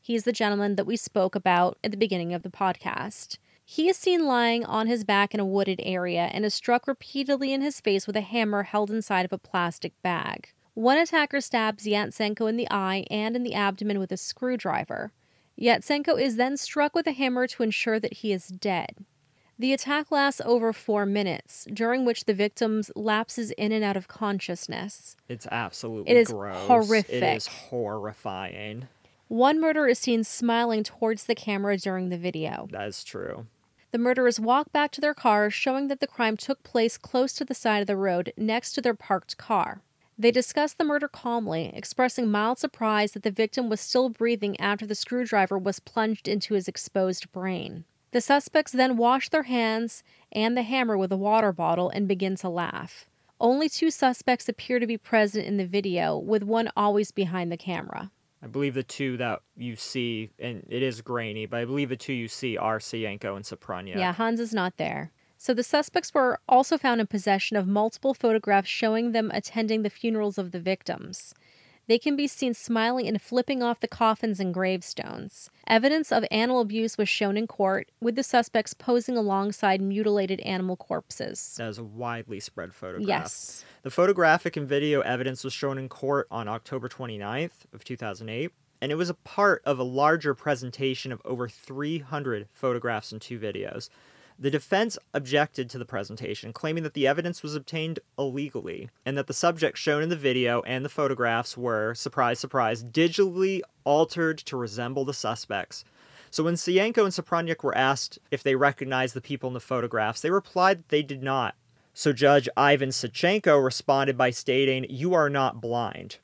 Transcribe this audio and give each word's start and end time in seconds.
He's 0.00 0.24
the 0.24 0.32
gentleman 0.32 0.76
that 0.76 0.86
we 0.86 0.96
spoke 0.96 1.34
about 1.34 1.76
at 1.84 1.90
the 1.90 1.98
beginning 1.98 2.32
of 2.32 2.42
the 2.42 2.48
podcast. 2.48 3.36
He 3.62 3.90
is 3.90 3.98
seen 3.98 4.24
lying 4.24 4.64
on 4.64 4.86
his 4.86 5.04
back 5.04 5.34
in 5.34 5.40
a 5.40 5.44
wooded 5.44 5.82
area 5.84 6.30
and 6.32 6.46
is 6.46 6.54
struck 6.54 6.88
repeatedly 6.88 7.52
in 7.52 7.60
his 7.60 7.78
face 7.78 8.06
with 8.06 8.16
a 8.16 8.22
hammer 8.22 8.62
held 8.62 8.90
inside 8.90 9.26
of 9.26 9.34
a 9.34 9.38
plastic 9.38 9.92
bag. 10.00 10.48
One 10.72 10.96
attacker 10.96 11.42
stabs 11.42 11.84
Yatsenko 11.84 12.48
in 12.48 12.56
the 12.56 12.68
eye 12.70 13.04
and 13.10 13.36
in 13.36 13.42
the 13.42 13.52
abdomen 13.52 13.98
with 13.98 14.12
a 14.12 14.16
screwdriver. 14.16 15.12
Yatsenko 15.60 16.18
is 16.18 16.36
then 16.36 16.56
struck 16.56 16.94
with 16.94 17.06
a 17.06 17.12
hammer 17.12 17.46
to 17.48 17.62
ensure 17.62 18.00
that 18.00 18.14
he 18.14 18.32
is 18.32 18.48
dead. 18.48 19.04
The 19.58 19.72
attack 19.72 20.10
lasts 20.10 20.42
over 20.44 20.74
four 20.74 21.06
minutes, 21.06 21.66
during 21.72 22.04
which 22.04 22.26
the 22.26 22.34
victim 22.34 22.82
lapses 22.94 23.52
in 23.52 23.72
and 23.72 23.82
out 23.82 23.96
of 23.96 24.06
consciousness. 24.06 25.16
It's 25.30 25.46
absolutely 25.50 26.12
it 26.12 26.18
is 26.18 26.28
gross. 26.28 26.66
horrific. 26.66 27.22
It 27.22 27.36
is 27.36 27.46
horrifying. 27.46 28.88
One 29.28 29.58
murderer 29.58 29.88
is 29.88 29.98
seen 29.98 30.24
smiling 30.24 30.84
towards 30.84 31.24
the 31.24 31.34
camera 31.34 31.78
during 31.78 32.10
the 32.10 32.18
video. 32.18 32.68
That 32.70 32.86
is 32.86 33.02
true. 33.02 33.46
The 33.92 33.98
murderers 33.98 34.38
walk 34.38 34.72
back 34.72 34.90
to 34.92 35.00
their 35.00 35.14
car, 35.14 35.48
showing 35.48 35.88
that 35.88 36.00
the 36.00 36.06
crime 36.06 36.36
took 36.36 36.62
place 36.62 36.98
close 36.98 37.32
to 37.34 37.44
the 37.44 37.54
side 37.54 37.80
of 37.80 37.86
the 37.86 37.96
road 37.96 38.34
next 38.36 38.72
to 38.72 38.82
their 38.82 38.94
parked 38.94 39.38
car. 39.38 39.80
They 40.18 40.30
discussed 40.30 40.76
the 40.76 40.84
murder 40.84 41.08
calmly, 41.08 41.72
expressing 41.74 42.30
mild 42.30 42.58
surprise 42.58 43.12
that 43.12 43.22
the 43.22 43.30
victim 43.30 43.70
was 43.70 43.80
still 43.80 44.10
breathing 44.10 44.60
after 44.60 44.86
the 44.86 44.94
screwdriver 44.94 45.56
was 45.56 45.80
plunged 45.80 46.28
into 46.28 46.54
his 46.54 46.68
exposed 46.68 47.32
brain. 47.32 47.84
The 48.16 48.22
suspects 48.22 48.72
then 48.72 48.96
wash 48.96 49.28
their 49.28 49.42
hands 49.42 50.02
and 50.32 50.56
the 50.56 50.62
hammer 50.62 50.96
with 50.96 51.12
a 51.12 51.18
water 51.18 51.52
bottle 51.52 51.90
and 51.90 52.08
begin 52.08 52.34
to 52.36 52.48
laugh. 52.48 53.04
Only 53.38 53.68
two 53.68 53.90
suspects 53.90 54.48
appear 54.48 54.78
to 54.78 54.86
be 54.86 54.96
present 54.96 55.44
in 55.44 55.58
the 55.58 55.66
video, 55.66 56.16
with 56.16 56.42
one 56.42 56.70
always 56.74 57.10
behind 57.10 57.52
the 57.52 57.58
camera. 57.58 58.10
I 58.42 58.46
believe 58.46 58.72
the 58.72 58.82
two 58.82 59.18
that 59.18 59.42
you 59.54 59.76
see, 59.76 60.30
and 60.38 60.64
it 60.70 60.82
is 60.82 61.02
grainy, 61.02 61.44
but 61.44 61.58
I 61.58 61.66
believe 61.66 61.90
the 61.90 61.96
two 61.98 62.14
you 62.14 62.26
see 62.26 62.56
are 62.56 62.78
Sayenko 62.78 63.36
and 63.36 63.44
Soprania. 63.44 63.96
Yeah, 63.96 64.14
Hans 64.14 64.40
is 64.40 64.54
not 64.54 64.78
there. 64.78 65.12
So 65.36 65.52
the 65.52 65.62
suspects 65.62 66.14
were 66.14 66.40
also 66.48 66.78
found 66.78 67.02
in 67.02 67.08
possession 67.08 67.58
of 67.58 67.68
multiple 67.68 68.14
photographs 68.14 68.70
showing 68.70 69.12
them 69.12 69.30
attending 69.34 69.82
the 69.82 69.90
funerals 69.90 70.38
of 70.38 70.52
the 70.52 70.60
victims. 70.60 71.34
They 71.88 71.98
can 71.98 72.16
be 72.16 72.26
seen 72.26 72.52
smiling 72.52 73.06
and 73.06 73.22
flipping 73.22 73.62
off 73.62 73.78
the 73.78 73.86
coffins 73.86 74.40
and 74.40 74.52
gravestones. 74.52 75.50
Evidence 75.68 76.10
of 76.10 76.24
animal 76.32 76.60
abuse 76.60 76.98
was 76.98 77.08
shown 77.08 77.36
in 77.36 77.46
court, 77.46 77.90
with 78.00 78.16
the 78.16 78.24
suspects 78.24 78.74
posing 78.74 79.16
alongside 79.16 79.80
mutilated 79.80 80.40
animal 80.40 80.76
corpses. 80.76 81.54
That 81.58 81.68
is 81.68 81.78
a 81.78 81.84
widely 81.84 82.40
spread 82.40 82.74
photograph. 82.74 83.06
Yes. 83.06 83.64
The 83.82 83.90
photographic 83.90 84.56
and 84.56 84.68
video 84.68 85.00
evidence 85.02 85.44
was 85.44 85.52
shown 85.52 85.78
in 85.78 85.88
court 85.88 86.26
on 86.28 86.48
October 86.48 86.88
29th 86.88 87.66
of 87.72 87.84
2008, 87.84 88.50
and 88.82 88.90
it 88.90 88.96
was 88.96 89.08
a 89.08 89.14
part 89.14 89.62
of 89.64 89.78
a 89.78 89.84
larger 89.84 90.34
presentation 90.34 91.12
of 91.12 91.22
over 91.24 91.48
300 91.48 92.48
photographs 92.52 93.12
and 93.12 93.22
two 93.22 93.38
videos. 93.38 93.88
The 94.38 94.50
defense 94.50 94.98
objected 95.14 95.70
to 95.70 95.78
the 95.78 95.86
presentation, 95.86 96.52
claiming 96.52 96.82
that 96.82 96.92
the 96.92 97.06
evidence 97.06 97.42
was 97.42 97.54
obtained 97.54 98.00
illegally 98.18 98.90
and 99.06 99.16
that 99.16 99.28
the 99.28 99.32
subjects 99.32 99.80
shown 99.80 100.02
in 100.02 100.10
the 100.10 100.16
video 100.16 100.60
and 100.62 100.84
the 100.84 100.90
photographs 100.90 101.56
were, 101.56 101.94
surprise, 101.94 102.38
surprise, 102.38 102.84
digitally 102.84 103.62
altered 103.84 104.36
to 104.38 104.56
resemble 104.58 105.06
the 105.06 105.14
suspects. 105.14 105.84
So 106.30 106.44
when 106.44 106.54
Sayenko 106.54 107.04
and 107.04 107.14
Suprunyuk 107.14 107.62
were 107.62 107.76
asked 107.76 108.18
if 108.30 108.42
they 108.42 108.56
recognized 108.56 109.14
the 109.14 109.22
people 109.22 109.48
in 109.48 109.54
the 109.54 109.60
photographs, 109.60 110.20
they 110.20 110.30
replied 110.30 110.80
that 110.80 110.88
they 110.90 111.02
did 111.02 111.22
not. 111.22 111.54
So 111.94 112.12
Judge 112.12 112.46
Ivan 112.58 112.90
Sachenko 112.90 113.64
responded 113.64 114.18
by 114.18 114.28
stating, 114.30 114.84
You 114.90 115.14
are 115.14 115.30
not 115.30 115.62
blind. 115.62 116.18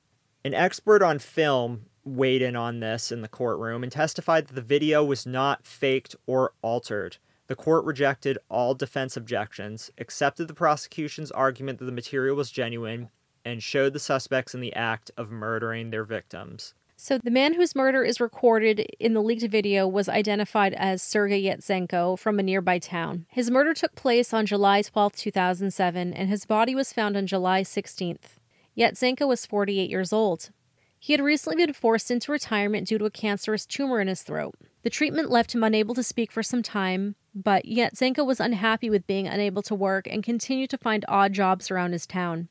An 0.44 0.52
expert 0.52 1.02
on 1.02 1.18
film 1.18 1.86
weighed 2.04 2.42
in 2.42 2.56
on 2.56 2.80
this 2.80 3.10
in 3.10 3.22
the 3.22 3.28
courtroom 3.28 3.82
and 3.82 3.90
testified 3.90 4.48
that 4.48 4.54
the 4.54 4.60
video 4.60 5.02
was 5.02 5.24
not 5.24 5.66
faked 5.66 6.14
or 6.26 6.52
altered. 6.60 7.16
The 7.48 7.56
court 7.56 7.84
rejected 7.84 8.38
all 8.48 8.74
defense 8.74 9.16
objections, 9.16 9.90
accepted 9.98 10.48
the 10.48 10.54
prosecution's 10.54 11.30
argument 11.30 11.78
that 11.78 11.86
the 11.86 11.92
material 11.92 12.36
was 12.36 12.50
genuine, 12.50 13.10
and 13.44 13.62
showed 13.62 13.92
the 13.92 13.98
suspects 13.98 14.54
in 14.54 14.60
the 14.60 14.74
act 14.74 15.10
of 15.16 15.30
murdering 15.30 15.90
their 15.90 16.04
victims. 16.04 16.74
So, 16.96 17.18
the 17.18 17.32
man 17.32 17.54
whose 17.54 17.74
murder 17.74 18.04
is 18.04 18.20
recorded 18.20 18.86
in 19.00 19.12
the 19.12 19.22
leaked 19.22 19.50
video 19.50 19.88
was 19.88 20.08
identified 20.08 20.72
as 20.74 21.02
Sergei 21.02 21.42
Yatsenko 21.42 22.16
from 22.16 22.38
a 22.38 22.44
nearby 22.44 22.78
town. 22.78 23.26
His 23.28 23.50
murder 23.50 23.74
took 23.74 23.96
place 23.96 24.32
on 24.32 24.46
July 24.46 24.82
12, 24.82 25.14
2007, 25.14 26.12
and 26.14 26.28
his 26.28 26.46
body 26.46 26.76
was 26.76 26.92
found 26.92 27.16
on 27.16 27.26
July 27.26 27.62
16th. 27.62 28.38
Yatsenko 28.78 29.26
was 29.26 29.44
48 29.44 29.90
years 29.90 30.12
old. 30.12 30.50
He 30.96 31.12
had 31.12 31.20
recently 31.20 31.66
been 31.66 31.74
forced 31.74 32.08
into 32.12 32.30
retirement 32.30 32.86
due 32.86 32.98
to 32.98 33.06
a 33.06 33.10
cancerous 33.10 33.66
tumor 33.66 34.00
in 34.00 34.06
his 34.06 34.22
throat. 34.22 34.54
The 34.82 34.90
treatment 34.90 35.30
left 35.30 35.54
him 35.54 35.62
unable 35.62 35.94
to 35.94 36.02
speak 36.02 36.32
for 36.32 36.42
some 36.42 36.62
time, 36.62 37.14
but 37.34 37.64
yet 37.64 37.94
Yatsenko 37.94 38.26
was 38.26 38.40
unhappy 38.40 38.90
with 38.90 39.06
being 39.06 39.28
unable 39.28 39.62
to 39.62 39.74
work 39.74 40.08
and 40.08 40.24
continued 40.24 40.70
to 40.70 40.78
find 40.78 41.04
odd 41.06 41.32
jobs 41.32 41.70
around 41.70 41.92
his 41.92 42.06
town. 42.06 42.48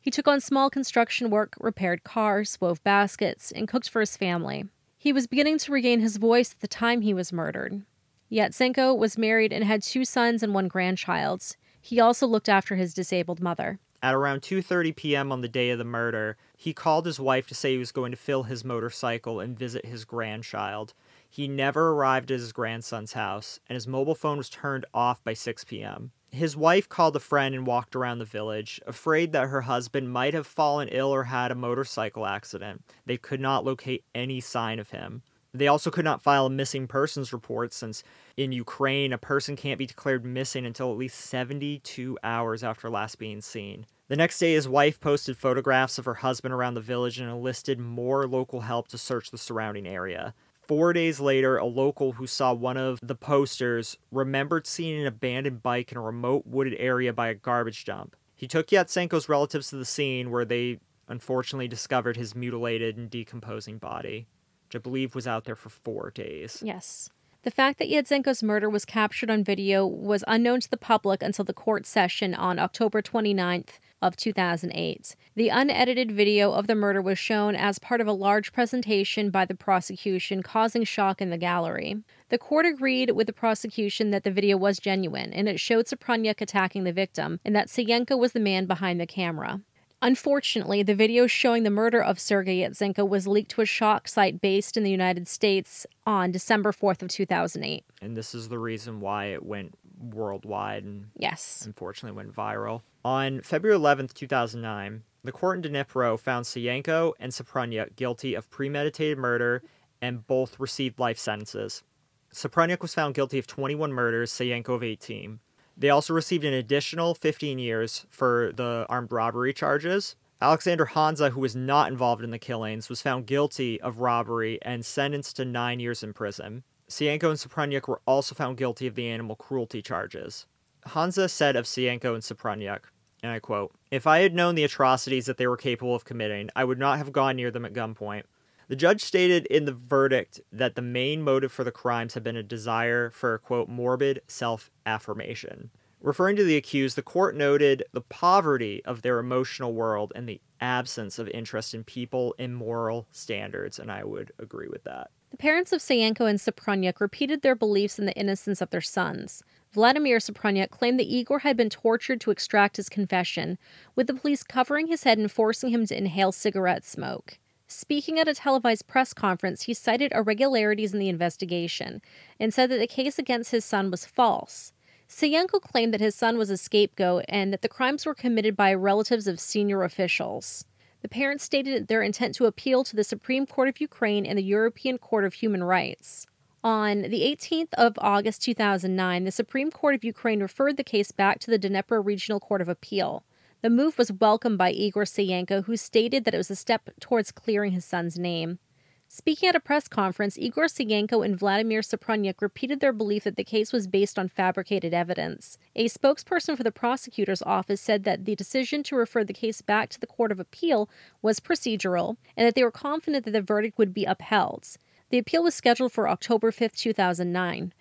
He 0.00 0.10
took 0.10 0.26
on 0.26 0.40
small 0.40 0.70
construction 0.70 1.30
work, 1.30 1.54
repaired 1.60 2.04
cars, 2.04 2.58
wove 2.60 2.82
baskets, 2.84 3.52
and 3.52 3.68
cooked 3.68 3.88
for 3.88 4.00
his 4.00 4.16
family. 4.16 4.66
He 4.96 5.12
was 5.12 5.26
beginning 5.26 5.58
to 5.58 5.72
regain 5.72 6.00
his 6.00 6.16
voice 6.16 6.52
at 6.52 6.60
the 6.60 6.68
time 6.68 7.02
he 7.02 7.12
was 7.12 7.32
murdered. 7.32 7.82
Yatsenko 8.30 8.96
was 8.96 9.18
married 9.18 9.52
and 9.52 9.64
had 9.64 9.82
two 9.82 10.04
sons 10.04 10.42
and 10.42 10.54
one 10.54 10.68
grandchild. 10.68 11.56
He 11.80 12.00
also 12.00 12.26
looked 12.26 12.48
after 12.48 12.76
his 12.76 12.94
disabled 12.94 13.40
mother. 13.40 13.78
At 14.02 14.14
around 14.14 14.42
2:30 14.42 14.96
p.m. 14.96 15.32
on 15.32 15.40
the 15.40 15.48
day 15.48 15.70
of 15.70 15.78
the 15.78 15.84
murder, 15.84 16.36
he 16.56 16.72
called 16.72 17.06
his 17.06 17.20
wife 17.20 17.46
to 17.46 17.54
say 17.54 17.72
he 17.72 17.78
was 17.78 17.92
going 17.92 18.10
to 18.10 18.16
fill 18.18 18.42
his 18.42 18.64
motorcycle 18.64 19.40
and 19.40 19.58
visit 19.58 19.86
his 19.86 20.04
grandchild. 20.04 20.94
He 21.34 21.48
never 21.48 21.90
arrived 21.90 22.30
at 22.30 22.38
his 22.38 22.52
grandson's 22.52 23.14
house, 23.14 23.58
and 23.68 23.74
his 23.74 23.88
mobile 23.88 24.14
phone 24.14 24.38
was 24.38 24.48
turned 24.48 24.86
off 24.94 25.24
by 25.24 25.34
6 25.34 25.64
p.m. 25.64 26.12
His 26.30 26.56
wife 26.56 26.88
called 26.88 27.16
a 27.16 27.18
friend 27.18 27.56
and 27.56 27.66
walked 27.66 27.96
around 27.96 28.20
the 28.20 28.24
village, 28.24 28.80
afraid 28.86 29.32
that 29.32 29.48
her 29.48 29.62
husband 29.62 30.12
might 30.12 30.32
have 30.32 30.46
fallen 30.46 30.86
ill 30.92 31.12
or 31.12 31.24
had 31.24 31.50
a 31.50 31.56
motorcycle 31.56 32.24
accident. 32.24 32.84
They 33.04 33.16
could 33.16 33.40
not 33.40 33.64
locate 33.64 34.04
any 34.14 34.38
sign 34.38 34.78
of 34.78 34.90
him. 34.90 35.22
They 35.52 35.66
also 35.66 35.90
could 35.90 36.04
not 36.04 36.22
file 36.22 36.46
a 36.46 36.50
missing 36.50 36.86
persons 36.86 37.32
report 37.32 37.72
since 37.72 38.04
in 38.36 38.52
Ukraine, 38.52 39.12
a 39.12 39.18
person 39.18 39.56
can't 39.56 39.78
be 39.78 39.86
declared 39.86 40.24
missing 40.24 40.64
until 40.64 40.92
at 40.92 40.98
least 40.98 41.18
72 41.18 42.16
hours 42.22 42.62
after 42.62 42.88
last 42.88 43.18
being 43.18 43.40
seen. 43.40 43.86
The 44.06 44.14
next 44.14 44.38
day, 44.38 44.52
his 44.52 44.68
wife 44.68 45.00
posted 45.00 45.36
photographs 45.36 45.98
of 45.98 46.04
her 46.04 46.14
husband 46.14 46.54
around 46.54 46.74
the 46.74 46.80
village 46.80 47.18
and 47.18 47.28
enlisted 47.28 47.80
more 47.80 48.28
local 48.28 48.60
help 48.60 48.86
to 48.88 48.98
search 48.98 49.32
the 49.32 49.38
surrounding 49.38 49.88
area. 49.88 50.32
Four 50.66 50.92
days 50.94 51.20
later, 51.20 51.58
a 51.58 51.66
local 51.66 52.12
who 52.12 52.26
saw 52.26 52.54
one 52.54 52.76
of 52.76 52.98
the 53.02 53.14
posters 53.14 53.98
remembered 54.10 54.66
seeing 54.66 55.00
an 55.00 55.06
abandoned 55.06 55.62
bike 55.62 55.92
in 55.92 55.98
a 55.98 56.00
remote 56.00 56.46
wooded 56.46 56.74
area 56.78 57.12
by 57.12 57.28
a 57.28 57.34
garbage 57.34 57.84
dump. 57.84 58.16
He 58.34 58.48
took 58.48 58.68
Yatsenko's 58.68 59.28
relatives 59.28 59.68
to 59.70 59.76
the 59.76 59.84
scene 59.84 60.30
where 60.30 60.44
they 60.44 60.80
unfortunately 61.08 61.68
discovered 61.68 62.16
his 62.16 62.34
mutilated 62.34 62.96
and 62.96 63.10
decomposing 63.10 63.78
body, 63.78 64.26
which 64.66 64.76
I 64.76 64.78
believe 64.78 65.14
was 65.14 65.26
out 65.26 65.44
there 65.44 65.54
for 65.54 65.68
four 65.68 66.10
days. 66.10 66.62
Yes. 66.64 67.10
The 67.42 67.50
fact 67.50 67.78
that 67.78 67.90
Yatsenko's 67.90 68.42
murder 68.42 68.70
was 68.70 68.86
captured 68.86 69.30
on 69.30 69.44
video 69.44 69.86
was 69.86 70.24
unknown 70.26 70.60
to 70.60 70.70
the 70.70 70.78
public 70.78 71.22
until 71.22 71.44
the 71.44 71.52
court 71.52 71.84
session 71.84 72.34
on 72.34 72.58
October 72.58 73.02
29th 73.02 73.80
of 74.00 74.16
2008. 74.16 75.16
The 75.34 75.48
unedited 75.48 76.12
video 76.12 76.52
of 76.52 76.66
the 76.66 76.74
murder 76.74 77.00
was 77.00 77.18
shown 77.18 77.56
as 77.56 77.78
part 77.78 78.00
of 78.00 78.06
a 78.06 78.12
large 78.12 78.52
presentation 78.52 79.30
by 79.30 79.44
the 79.44 79.54
prosecution, 79.54 80.42
causing 80.42 80.84
shock 80.84 81.20
in 81.20 81.30
the 81.30 81.38
gallery. 81.38 81.96
The 82.28 82.38
court 82.38 82.66
agreed 82.66 83.10
with 83.12 83.26
the 83.26 83.32
prosecution 83.32 84.10
that 84.10 84.24
the 84.24 84.30
video 84.30 84.56
was 84.56 84.78
genuine, 84.78 85.32
and 85.32 85.48
it 85.48 85.60
showed 85.60 85.86
Suprunyuk 85.86 86.40
attacking 86.40 86.84
the 86.84 86.92
victim, 86.92 87.40
and 87.44 87.56
that 87.56 87.68
Sayenko 87.68 88.18
was 88.18 88.32
the 88.32 88.40
man 88.40 88.66
behind 88.66 89.00
the 89.00 89.06
camera. 89.06 89.60
Unfortunately, 90.04 90.82
the 90.82 90.94
video 90.94 91.26
showing 91.26 91.62
the 91.62 91.70
murder 91.70 91.98
of 91.98 92.20
Sergei 92.20 92.58
Yatsenko 92.58 93.08
was 93.08 93.26
leaked 93.26 93.52
to 93.52 93.62
a 93.62 93.64
shock 93.64 94.06
site 94.06 94.38
based 94.38 94.76
in 94.76 94.84
the 94.84 94.90
United 94.90 95.26
States 95.26 95.86
on 96.06 96.30
December 96.30 96.72
4th 96.72 97.00
of 97.00 97.08
2008. 97.08 97.86
And 98.02 98.14
this 98.14 98.34
is 98.34 98.50
the 98.50 98.58
reason 98.58 99.00
why 99.00 99.28
it 99.28 99.42
went 99.42 99.78
worldwide 99.98 100.84
and 100.84 101.06
yes, 101.16 101.62
unfortunately 101.64 102.14
went 102.14 102.36
viral. 102.36 102.82
On 103.02 103.40
February 103.40 103.80
11th, 103.80 104.12
2009, 104.12 105.04
the 105.24 105.32
court 105.32 105.64
in 105.64 105.72
Dnipro 105.72 106.20
found 106.20 106.44
Sayenko 106.44 107.14
and 107.18 107.32
Suprunyuk 107.32 107.96
guilty 107.96 108.34
of 108.34 108.50
premeditated 108.50 109.16
murder 109.16 109.62
and 110.02 110.26
both 110.26 110.60
received 110.60 110.98
life 110.98 111.18
sentences. 111.18 111.82
Suprunyuk 112.30 112.82
was 112.82 112.92
found 112.92 113.14
guilty 113.14 113.38
of 113.38 113.46
21 113.46 113.90
murders, 113.90 114.32
Sayenko 114.32 114.74
of 114.74 114.82
18. 114.82 115.40
They 115.76 115.90
also 115.90 116.14
received 116.14 116.44
an 116.44 116.54
additional 116.54 117.14
15 117.14 117.58
years 117.58 118.06
for 118.10 118.52
the 118.54 118.86
armed 118.88 119.12
robbery 119.12 119.52
charges. 119.52 120.16
Alexander 120.40 120.86
Hanzha, 120.86 121.30
who 121.30 121.40
was 121.40 121.56
not 121.56 121.90
involved 121.90 122.22
in 122.22 122.30
the 122.30 122.38
killings, 122.38 122.88
was 122.88 123.02
found 123.02 123.26
guilty 123.26 123.80
of 123.80 124.00
robbery 124.00 124.58
and 124.62 124.84
sentenced 124.84 125.36
to 125.36 125.44
nine 125.44 125.80
years 125.80 126.02
in 126.02 126.12
prison. 126.12 126.64
Sayenko 126.88 127.30
and 127.30 127.38
Suprunyuk 127.38 127.88
were 127.88 128.02
also 128.06 128.34
found 128.34 128.58
guilty 128.58 128.86
of 128.86 128.94
the 128.94 129.08
animal 129.08 129.36
cruelty 129.36 129.80
charges. 129.80 130.46
Hanzha 130.88 131.30
said 131.30 131.56
of 131.56 131.64
Sayenko 131.64 132.14
and 132.14 132.22
Suprunyuk, 132.22 132.80
and 133.22 133.32
I 133.32 133.38
quote, 133.38 133.72
If 133.90 134.06
I 134.06 134.18
had 134.18 134.34
known 134.34 134.54
the 134.54 134.64
atrocities 134.64 135.26
that 135.26 135.38
they 135.38 135.46
were 135.46 135.56
capable 135.56 135.94
of 135.94 136.04
committing, 136.04 136.50
I 136.54 136.64
would 136.64 136.78
not 136.78 136.98
have 136.98 137.10
gone 137.10 137.36
near 137.36 137.50
them 137.50 137.64
at 137.64 137.72
gunpoint. 137.72 138.24
The 138.68 138.76
judge 138.76 139.02
stated 139.02 139.46
in 139.46 139.64
the 139.64 139.72
verdict 139.72 140.40
that 140.52 140.74
the 140.74 140.82
main 140.82 141.22
motive 141.22 141.52
for 141.52 141.64
the 141.64 141.72
crimes 141.72 142.14
had 142.14 142.24
been 142.24 142.36
a 142.36 142.42
desire 142.42 143.10
for, 143.10 143.38
quote, 143.38 143.68
morbid 143.68 144.22
self 144.26 144.70
affirmation. 144.86 145.70
Referring 146.00 146.36
to 146.36 146.44
the 146.44 146.56
accused, 146.58 146.96
the 146.96 147.02
court 147.02 147.34
noted 147.34 147.82
the 147.92 148.02
poverty 148.02 148.84
of 148.84 149.00
their 149.00 149.18
emotional 149.18 149.72
world 149.72 150.12
and 150.14 150.28
the 150.28 150.40
absence 150.60 151.18
of 151.18 151.28
interest 151.28 151.72
in 151.72 151.82
people 151.82 152.34
and 152.38 152.54
moral 152.54 153.06
standards, 153.10 153.78
and 153.78 153.90
I 153.90 154.04
would 154.04 154.30
agree 154.38 154.68
with 154.68 154.84
that. 154.84 155.10
The 155.30 155.38
parents 155.38 155.72
of 155.72 155.80
Sayenko 155.80 156.28
and 156.28 156.38
Suprunyuk 156.38 157.00
repeated 157.00 157.42
their 157.42 157.54
beliefs 157.56 157.98
in 157.98 158.04
the 158.04 158.14
innocence 158.14 158.60
of 158.60 158.70
their 158.70 158.80
sons. 158.80 159.42
Vladimir 159.72 160.18
Suprunyuk 160.18 160.70
claimed 160.70 161.00
that 161.00 161.06
Igor 161.10 161.40
had 161.40 161.56
been 161.56 161.70
tortured 161.70 162.20
to 162.20 162.30
extract 162.30 162.76
his 162.76 162.88
confession, 162.88 163.58
with 163.96 164.06
the 164.06 164.14
police 164.14 164.42
covering 164.42 164.86
his 164.86 165.04
head 165.04 165.18
and 165.18 165.32
forcing 165.32 165.70
him 165.70 165.86
to 165.86 165.96
inhale 165.96 166.32
cigarette 166.32 166.84
smoke. 166.84 167.38
Speaking 167.66 168.18
at 168.18 168.28
a 168.28 168.34
televised 168.34 168.86
press 168.86 169.12
conference, 169.14 169.62
he 169.62 169.74
cited 169.74 170.12
irregularities 170.12 170.92
in 170.92 170.98
the 170.98 171.08
investigation 171.08 172.02
and 172.38 172.52
said 172.52 172.70
that 172.70 172.78
the 172.78 172.86
case 172.86 173.18
against 173.18 173.50
his 173.50 173.64
son 173.64 173.90
was 173.90 174.04
false. 174.04 174.72
Sayenko 175.08 175.60
claimed 175.60 175.94
that 175.94 176.00
his 176.00 176.14
son 176.14 176.38
was 176.38 176.50
a 176.50 176.56
scapegoat 176.56 177.24
and 177.28 177.52
that 177.52 177.62
the 177.62 177.68
crimes 177.68 178.04
were 178.04 178.14
committed 178.14 178.56
by 178.56 178.74
relatives 178.74 179.26
of 179.26 179.40
senior 179.40 179.82
officials. 179.82 180.64
The 181.02 181.08
parents 181.08 181.44
stated 181.44 181.88
their 181.88 182.02
intent 182.02 182.34
to 182.36 182.46
appeal 182.46 182.82
to 182.84 182.96
the 182.96 183.04
Supreme 183.04 183.46
Court 183.46 183.68
of 183.68 183.80
Ukraine 183.80 184.24
and 184.24 184.38
the 184.38 184.42
European 184.42 184.98
Court 184.98 185.24
of 185.24 185.34
Human 185.34 185.62
Rights. 185.62 186.26
On 186.62 187.02
the 187.02 187.20
18th 187.20 187.74
of 187.74 187.98
August 187.98 188.42
2009, 188.42 189.24
the 189.24 189.30
Supreme 189.30 189.70
Court 189.70 189.94
of 189.94 190.02
Ukraine 190.02 190.40
referred 190.40 190.78
the 190.78 190.82
case 190.82 191.12
back 191.12 191.38
to 191.40 191.50
the 191.50 191.58
Dnipro 191.58 192.02
Regional 192.02 192.40
Court 192.40 192.62
of 192.62 192.70
Appeal. 192.70 193.22
The 193.64 193.70
move 193.70 193.96
was 193.96 194.12
welcomed 194.12 194.58
by 194.58 194.72
Igor 194.72 195.04
Sayenko, 195.04 195.64
who 195.64 195.78
stated 195.78 196.26
that 196.26 196.34
it 196.34 196.36
was 196.36 196.50
a 196.50 196.54
step 196.54 196.90
towards 197.00 197.32
clearing 197.32 197.72
his 197.72 197.86
son's 197.86 198.18
name. 198.18 198.58
Speaking 199.08 199.48
at 199.48 199.56
a 199.56 199.60
press 199.60 199.88
conference, 199.88 200.36
Igor 200.36 200.66
Sayenko 200.66 201.24
and 201.24 201.38
Vladimir 201.38 201.80
Suprunyuk 201.80 202.42
repeated 202.42 202.80
their 202.80 202.92
belief 202.92 203.24
that 203.24 203.36
the 203.36 203.42
case 203.42 203.72
was 203.72 203.86
based 203.86 204.18
on 204.18 204.28
fabricated 204.28 204.92
evidence. 204.92 205.56
A 205.74 205.88
spokesperson 205.88 206.58
for 206.58 206.62
the 206.62 206.70
prosecutor's 206.70 207.40
office 207.40 207.80
said 207.80 208.04
that 208.04 208.26
the 208.26 208.36
decision 208.36 208.82
to 208.82 208.96
refer 208.96 209.24
the 209.24 209.32
case 209.32 209.62
back 209.62 209.88
to 209.88 209.98
the 209.98 210.06
Court 210.06 210.30
of 210.30 210.38
Appeal 210.38 210.90
was 211.22 211.40
procedural 211.40 212.18
and 212.36 212.46
that 212.46 212.54
they 212.54 212.64
were 212.64 212.70
confident 212.70 213.24
that 213.24 213.30
the 213.30 213.40
verdict 213.40 213.78
would 213.78 213.94
be 213.94 214.04
upheld. 214.04 214.76
The 215.08 215.16
appeal 215.16 215.42
was 215.42 215.54
scheduled 215.54 215.92
for 215.92 216.06
October 216.06 216.52
5, 216.52 216.72
2009. 216.72 217.72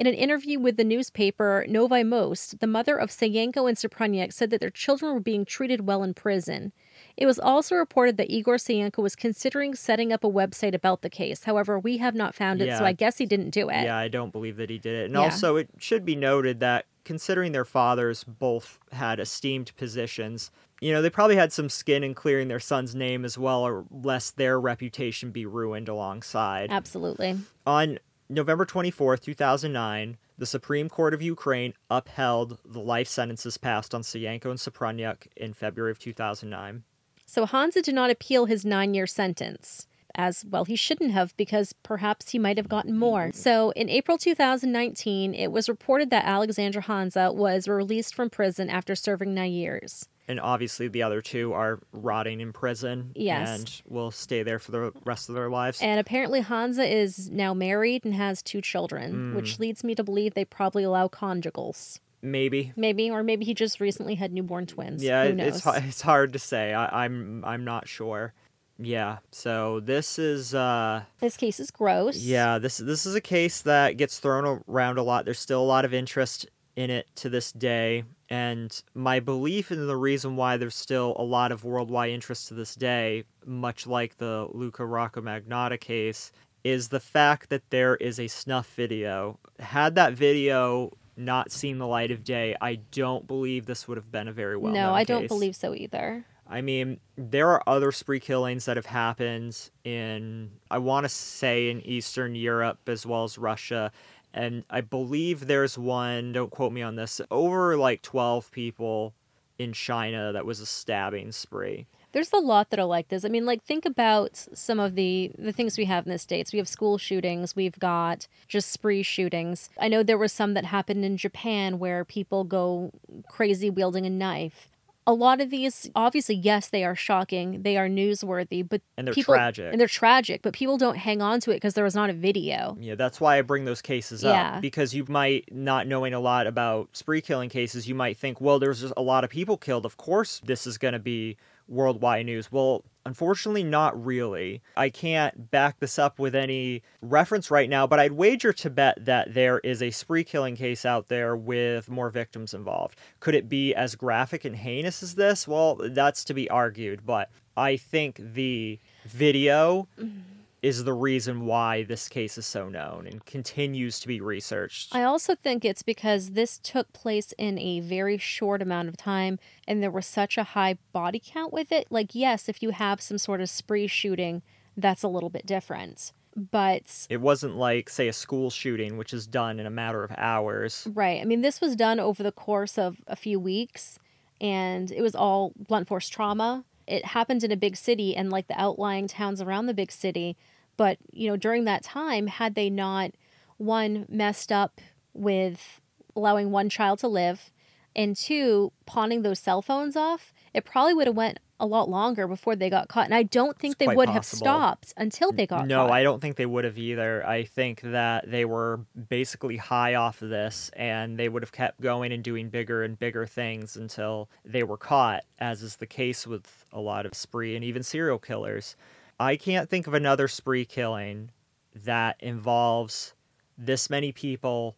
In 0.00 0.06
an 0.06 0.14
interview 0.14 0.58
with 0.58 0.78
the 0.78 0.82
newspaper 0.84 1.66
Novy 1.68 2.02
Most, 2.04 2.60
the 2.60 2.66
mother 2.66 2.96
of 2.96 3.10
Sayenko 3.10 3.68
and 3.68 3.76
Suprunyuk 3.76 4.32
said 4.32 4.48
that 4.48 4.58
their 4.58 4.70
children 4.70 5.12
were 5.12 5.20
being 5.20 5.44
treated 5.44 5.86
well 5.86 6.02
in 6.02 6.14
prison. 6.14 6.72
It 7.18 7.26
was 7.26 7.38
also 7.38 7.74
reported 7.74 8.16
that 8.16 8.30
Igor 8.30 8.56
Sayenko 8.56 9.02
was 9.02 9.14
considering 9.14 9.74
setting 9.74 10.10
up 10.10 10.24
a 10.24 10.30
website 10.30 10.74
about 10.74 11.02
the 11.02 11.10
case. 11.10 11.44
However, 11.44 11.78
we 11.78 11.98
have 11.98 12.14
not 12.14 12.34
found 12.34 12.62
it, 12.62 12.68
Yeah. 12.68 12.78
so 12.78 12.86
I 12.86 12.94
guess 12.94 13.18
he 13.18 13.26
didn't 13.26 13.50
do 13.50 13.68
it. 13.68 13.82
Yeah, 13.84 13.98
I 13.98 14.08
don't 14.08 14.32
believe 14.32 14.56
that 14.56 14.70
he 14.70 14.78
did 14.78 14.94
it. 14.94 15.04
And 15.04 15.12
Yeah. 15.16 15.20
also, 15.20 15.56
it 15.56 15.68
should 15.76 16.06
be 16.06 16.16
noted 16.16 16.60
that 16.60 16.86
considering 17.04 17.52
their 17.52 17.66
fathers 17.66 18.24
both 18.24 18.78
had 18.92 19.20
esteemed 19.20 19.76
positions, 19.76 20.50
you 20.80 20.92
know, 20.94 21.02
they 21.02 21.10
probably 21.10 21.36
had 21.36 21.52
some 21.52 21.68
skin 21.68 22.02
in 22.02 22.14
clearing 22.14 22.48
their 22.48 22.58
son's 22.58 22.94
name 22.94 23.22
as 23.22 23.36
well, 23.36 23.60
or 23.60 23.84
lest 23.90 24.38
their 24.38 24.58
reputation 24.58 25.30
be 25.30 25.44
ruined 25.44 25.90
alongside. 25.90 26.70
Absolutely. 26.70 27.36
On 27.66 27.98
November 28.32 28.64
24th, 28.64 29.20
2009, 29.22 30.16
the 30.38 30.46
Supreme 30.46 30.88
Court 30.88 31.12
of 31.12 31.20
Ukraine 31.20 31.74
upheld 31.90 32.58
the 32.64 32.78
life 32.78 33.08
sentences 33.08 33.58
passed 33.58 33.92
on 33.92 34.02
Sayenko 34.02 34.46
and 34.46 34.58
Suprunyuk 34.58 35.26
in 35.36 35.52
February 35.52 35.90
of 35.90 35.98
2009. 35.98 36.84
So 37.26 37.44
Hanzha 37.44 37.82
did 37.82 37.94
not 37.94 38.08
appeal 38.08 38.44
his 38.44 38.64
nine 38.64 38.94
year 38.94 39.08
sentence. 39.08 39.88
As 40.14 40.44
well, 40.48 40.64
he 40.64 40.76
shouldn't 40.76 41.10
have 41.12 41.36
because 41.36 41.72
perhaps 41.82 42.30
he 42.30 42.38
might 42.38 42.56
have 42.56 42.68
gotten 42.68 42.96
more. 42.96 43.30
So, 43.32 43.70
in 43.70 43.88
April 43.88 44.18
2019, 44.18 45.34
it 45.34 45.52
was 45.52 45.68
reported 45.68 46.10
that 46.10 46.24
Alexandra 46.24 46.82
Hanzha 46.82 47.32
was 47.32 47.68
released 47.68 48.16
from 48.16 48.28
prison 48.28 48.68
after 48.68 48.96
serving 48.96 49.34
nine 49.34 49.52
years. 49.52 50.08
And 50.30 50.38
obviously, 50.38 50.86
the 50.86 51.02
other 51.02 51.20
two 51.20 51.52
are 51.52 51.80
rotting 51.92 52.38
in 52.40 52.52
prison 52.52 53.10
Yes. 53.16 53.58
and 53.58 53.82
will 53.92 54.12
stay 54.12 54.44
there 54.44 54.60
for 54.60 54.70
the 54.70 54.92
rest 55.04 55.28
of 55.28 55.34
their 55.34 55.50
lives. 55.50 55.80
And 55.82 55.98
apparently, 55.98 56.40
Hanzha 56.42 56.88
is 56.88 57.28
now 57.30 57.52
married 57.52 58.04
and 58.04 58.14
has 58.14 58.40
two 58.42 58.60
children, 58.60 59.34
which 59.34 59.58
leads 59.58 59.82
me 59.82 59.96
to 59.96 60.04
believe 60.04 60.34
they 60.34 60.44
probably 60.44 60.84
allow 60.84 61.08
conjugals. 61.08 61.98
Maybe. 62.22 62.72
Maybe, 62.76 63.10
or 63.10 63.24
maybe 63.24 63.44
he 63.44 63.54
just 63.54 63.80
recently 63.80 64.14
had 64.14 64.32
newborn 64.32 64.66
twins. 64.66 65.02
Yeah, 65.02 65.26
Who 65.26 65.32
knows? 65.32 65.56
it's 65.56 65.66
it's 65.66 66.00
hard 66.02 66.32
to 66.34 66.38
say. 66.38 66.74
I, 66.74 67.04
I'm 67.06 67.44
I'm 67.44 67.64
not 67.64 67.88
sure. 67.88 68.32
Yeah. 68.78 69.18
So 69.32 69.80
this 69.80 70.18
is 70.18 70.54
uh 70.54 71.02
This 71.18 71.36
case 71.36 71.58
is 71.58 71.70
gross. 71.70 72.18
yeah 72.18 72.58
this 72.58 72.76
this 72.78 73.04
is 73.04 73.14
a 73.14 73.20
case 73.20 73.62
that 73.62 73.96
gets 73.96 74.18
thrown 74.20 74.62
around 74.68 74.98
a 74.98 75.02
lot. 75.02 75.24
There's 75.24 75.40
still 75.40 75.60
a 75.62 75.64
lot 75.64 75.84
of 75.84 75.92
interest 75.92 76.46
in 76.76 76.90
it 76.90 77.06
to 77.16 77.28
this 77.28 77.52
day, 77.52 78.04
and 78.28 78.82
my 78.94 79.20
belief 79.20 79.72
in 79.72 79.86
the 79.86 79.96
reason 79.96 80.36
why 80.36 80.56
there's 80.56 80.74
still 80.74 81.14
a 81.18 81.22
lot 81.22 81.52
of 81.52 81.64
worldwide 81.64 82.10
interest 82.10 82.48
to 82.48 82.54
this 82.54 82.74
day, 82.74 83.24
much 83.44 83.86
like 83.86 84.18
the 84.18 84.48
Luka 84.52 84.86
Rocco 84.86 85.20
Magnotta 85.20 85.80
case, 85.80 86.32
is 86.62 86.88
the 86.88 87.00
fact 87.00 87.48
that 87.50 87.68
there 87.70 87.96
is 87.96 88.20
a 88.20 88.28
snuff 88.28 88.72
video. 88.74 89.38
Had 89.58 89.94
that 89.96 90.12
video 90.12 90.92
not 91.16 91.50
seen 91.50 91.78
the 91.78 91.86
light 91.86 92.10
of 92.10 92.22
day, 92.24 92.56
I 92.60 92.76
don't 92.76 93.26
believe 93.26 93.66
this 93.66 93.88
would 93.88 93.96
have 93.96 94.12
been 94.12 94.28
a 94.28 94.32
very 94.32 94.56
well. 94.56 94.72
Known 94.72 94.82
case. 94.82 94.88
No, 94.88 94.94
I 94.94 95.04
don't 95.04 95.28
believe 95.28 95.56
so 95.56 95.74
either. 95.74 96.24
I 96.48 96.62
mean, 96.62 96.98
there 97.16 97.48
are 97.48 97.62
other 97.66 97.92
spree 97.92 98.18
killings 98.18 98.64
that 98.64 98.76
have 98.76 98.86
happened 98.86 99.70
in, 99.84 100.50
I 100.68 100.78
want 100.78 101.04
to 101.04 101.08
say, 101.08 101.70
in 101.70 101.80
Eastern 101.82 102.34
Europe 102.34 102.88
as 102.88 103.06
well 103.06 103.22
as 103.22 103.38
Russia. 103.38 103.92
And 104.32 104.64
I 104.70 104.80
believe 104.80 105.46
there's 105.46 105.76
one, 105.76 106.32
don't 106.32 106.50
quote 106.50 106.72
me 106.72 106.82
on 106.82 106.96
this, 106.96 107.20
over 107.30 107.76
like 107.76 108.02
12 108.02 108.50
people 108.52 109.14
in 109.58 109.72
China 109.72 110.32
that 110.32 110.46
was 110.46 110.60
a 110.60 110.66
stabbing 110.66 111.32
spree. 111.32 111.86
There's 112.12 112.32
a 112.32 112.38
lot 112.38 112.70
that 112.70 112.80
are 112.80 112.86
like 112.86 113.08
this. 113.08 113.24
I 113.24 113.28
mean, 113.28 113.44
like 113.44 113.62
think 113.62 113.84
about 113.84 114.36
some 114.36 114.80
of 114.80 114.94
the 114.96 115.30
the 115.38 115.52
things 115.52 115.78
we 115.78 115.84
have 115.84 116.06
in 116.06 116.10
the 116.10 116.18
states. 116.18 116.52
We 116.52 116.58
have 116.58 116.66
school 116.66 116.98
shootings. 116.98 117.54
We've 117.54 117.78
got 117.78 118.26
just 118.48 118.72
spree 118.72 119.02
shootings. 119.02 119.70
I 119.78 119.88
know 119.88 120.02
there 120.02 120.18
were 120.18 120.26
some 120.26 120.54
that 120.54 120.64
happened 120.64 121.04
in 121.04 121.16
Japan 121.16 121.78
where 121.78 122.04
people 122.04 122.42
go 122.42 122.90
crazy 123.28 123.70
wielding 123.70 124.06
a 124.06 124.10
knife. 124.10 124.69
A 125.10 125.14
lot 125.14 125.40
of 125.40 125.50
these, 125.50 125.90
obviously, 125.96 126.36
yes, 126.36 126.68
they 126.68 126.84
are 126.84 126.94
shocking. 126.94 127.62
They 127.62 127.76
are 127.76 127.88
newsworthy, 127.88 128.66
but 128.66 128.80
And 128.96 129.08
they're 129.08 129.14
people, 129.14 129.34
tragic. 129.34 129.72
And 129.72 129.80
they're 129.80 129.88
tragic, 129.88 130.40
but 130.40 130.52
people 130.54 130.78
don't 130.78 130.96
hang 130.96 131.20
on 131.20 131.40
to 131.40 131.50
it 131.50 131.54
because 131.54 131.74
there 131.74 131.82
was 131.82 131.96
not 131.96 132.10
a 132.10 132.12
video. 132.12 132.76
Yeah, 132.78 132.94
that's 132.94 133.20
why 133.20 133.36
I 133.36 133.42
bring 133.42 133.64
those 133.64 133.82
cases 133.82 134.22
Yeah. 134.22 134.56
up 134.56 134.62
because 134.62 134.94
you 134.94 135.04
might 135.08 135.52
not 135.52 135.88
knowing 135.88 136.14
a 136.14 136.20
lot 136.20 136.46
about 136.46 136.96
spree 136.96 137.20
killing 137.20 137.48
cases, 137.48 137.88
you 137.88 137.94
might 137.96 138.16
think, 138.18 138.40
well, 138.40 138.60
there's 138.60 138.82
just 138.82 138.94
a 138.96 139.02
lot 139.02 139.24
of 139.24 139.30
people 139.30 139.56
killed. 139.56 139.84
Of 139.84 139.96
course, 139.96 140.40
this 140.44 140.64
is 140.64 140.78
going 140.78 140.92
to 140.94 141.00
be 141.00 141.36
worldwide 141.70 142.26
news. 142.26 142.52
Well, 142.52 142.84
unfortunately, 143.06 143.62
not 143.62 144.04
really. 144.04 144.60
I 144.76 144.90
can't 144.90 145.50
back 145.50 145.78
this 145.78 145.98
up 145.98 146.18
with 146.18 146.34
any 146.34 146.82
reference 147.00 147.50
right 147.50 147.70
now, 147.70 147.86
but 147.86 148.00
I'd 148.00 148.12
wager 148.12 148.52
to 148.52 148.70
bet 148.70 149.04
that 149.04 149.32
there 149.32 149.60
is 149.60 149.80
a 149.80 149.90
spree 149.90 150.24
killing 150.24 150.56
case 150.56 150.84
out 150.84 151.08
there 151.08 151.36
with 151.36 151.88
more 151.88 152.10
victims 152.10 152.52
involved. 152.52 152.96
Could 153.20 153.34
it 153.34 153.48
be 153.48 153.74
as 153.74 153.94
graphic 153.94 154.44
and 154.44 154.56
heinous 154.56 155.02
as 155.02 155.14
this? 155.14 155.48
Well, 155.48 155.76
that's 155.76 156.24
to 156.24 156.34
be 156.34 156.50
argued, 156.50 157.06
but 157.06 157.30
I 157.56 157.76
think 157.76 158.16
the 158.16 158.78
video 159.06 159.88
mm-hmm. 159.98 160.20
Is 160.62 160.84
the 160.84 160.92
reason 160.92 161.46
why 161.46 161.82
this 161.82 162.08
case 162.08 162.36
is 162.36 162.46
so 162.46 162.68
known 162.68 163.06
and 163.06 163.24
continues 163.24 164.00
to 164.00 164.08
be 164.08 164.20
researched. 164.20 164.94
I 164.94 165.02
also 165.02 165.34
think 165.34 165.64
it's 165.64 165.82
because 165.82 166.32
this 166.32 166.58
took 166.58 166.92
place 166.92 167.32
in 167.38 167.58
a 167.58 167.80
very 167.80 168.18
short 168.18 168.60
amount 168.60 168.88
of 168.88 168.96
time 168.96 169.38
and 169.66 169.82
there 169.82 169.90
was 169.90 170.06
such 170.06 170.36
a 170.36 170.44
high 170.44 170.76
body 170.92 171.20
count 171.24 171.52
with 171.52 171.72
it. 171.72 171.86
Like, 171.90 172.14
yes, 172.14 172.48
if 172.48 172.62
you 172.62 172.70
have 172.70 173.00
some 173.00 173.18
sort 173.18 173.40
of 173.40 173.48
spree 173.48 173.86
shooting, 173.86 174.42
that's 174.76 175.02
a 175.02 175.08
little 175.08 175.30
bit 175.30 175.46
different. 175.46 176.12
But, 176.36 177.06
it 177.10 177.20
wasn't 177.20 177.56
like, 177.56 177.90
say, 177.90 178.06
a 178.06 178.12
school 178.12 178.50
shooting, 178.50 178.96
which 178.96 179.12
is 179.12 179.26
done 179.26 179.58
in 179.58 179.66
a 179.66 179.70
matter 179.70 180.04
of 180.04 180.12
hours. 180.16 180.86
right, 180.94 181.20
I 181.20 181.24
mean, 181.24 181.40
this 181.40 181.60
was 181.60 181.74
done 181.74 181.98
over 181.98 182.22
the 182.22 182.32
course 182.32 182.78
of 182.78 182.98
a 183.06 183.16
few 183.16 183.40
weeks 183.40 183.98
and 184.40 184.90
it 184.90 185.02
was 185.02 185.14
all 185.14 185.52
blunt 185.56 185.88
force 185.88 186.08
trauma. 186.08 186.64
It 186.90 187.04
happened 187.06 187.44
in 187.44 187.52
a 187.52 187.56
big 187.56 187.76
city 187.76 188.16
and 188.16 188.30
like 188.30 188.48
the 188.48 188.60
outlying 188.60 189.06
towns 189.06 189.40
around 189.40 189.66
the 189.66 189.74
big 189.74 189.92
city. 189.92 190.36
But, 190.76 190.98
you 191.12 191.28
know, 191.28 191.36
during 191.36 191.64
that 191.64 191.84
time, 191.84 192.26
had 192.26 192.54
they 192.54 192.68
not, 192.68 193.12
one, 193.58 194.06
messed 194.08 194.50
up 194.50 194.80
with 195.14 195.80
allowing 196.16 196.50
one 196.50 196.68
child 196.68 196.98
to 197.00 197.08
live, 197.08 197.50
and 197.94 198.16
two, 198.16 198.72
pawning 198.86 199.22
those 199.22 199.38
cell 199.38 199.62
phones 199.62 199.94
off, 199.96 200.32
it 200.54 200.64
probably 200.64 200.94
would 200.94 201.06
have 201.06 201.16
went 201.16 201.38
a 201.60 201.66
lot 201.66 201.88
longer 201.88 202.26
before 202.26 202.56
they 202.56 202.70
got 202.70 202.88
caught. 202.88 203.04
And 203.04 203.14
I 203.14 203.22
don't 203.22 203.56
think 203.58 203.76
It's 203.78 203.86
they 203.86 203.94
would 203.94 204.08
have 204.08 204.24
stopped 204.24 204.94
until 204.96 205.30
they 205.30 205.46
got 205.46 205.60
caught. 205.60 205.66
no, 205.66 205.86
caught. 205.86 205.92
I 205.92 206.02
don't 206.02 206.20
think 206.20 206.36
they 206.36 206.46
would 206.46 206.64
have 206.64 206.78
either. 206.78 207.24
I 207.26 207.44
think 207.44 207.82
that 207.82 208.30
they 208.30 208.44
were 208.44 208.80
basically 209.08 209.58
high 209.58 209.94
off 209.94 210.22
of 210.22 210.30
this 210.30 210.70
and 210.74 211.18
they 211.18 211.28
would 211.28 211.42
have 211.42 211.52
kept 211.52 211.80
going 211.80 212.12
and 212.12 212.24
doing 212.24 212.48
bigger 212.48 212.82
and 212.82 212.98
bigger 212.98 213.26
things 213.26 213.76
until 213.76 214.30
they 214.44 214.62
were 214.62 214.78
caught, 214.78 215.24
as 215.38 215.62
is 215.62 215.76
the 215.76 215.86
case 215.86 216.26
with 216.26 216.64
a 216.72 216.80
lot 216.80 217.04
of 217.04 217.14
spree 217.14 217.54
and 217.54 217.64
even 217.64 217.82
serial 217.82 218.18
killers. 218.18 218.74
I 219.18 219.36
can't 219.36 219.68
think 219.68 219.86
of 219.86 219.92
another 219.92 220.28
spree 220.28 220.64
killing 220.64 221.30
that 221.74 222.16
involves 222.20 223.14
this 223.58 223.90
many 223.90 224.12
people 224.12 224.76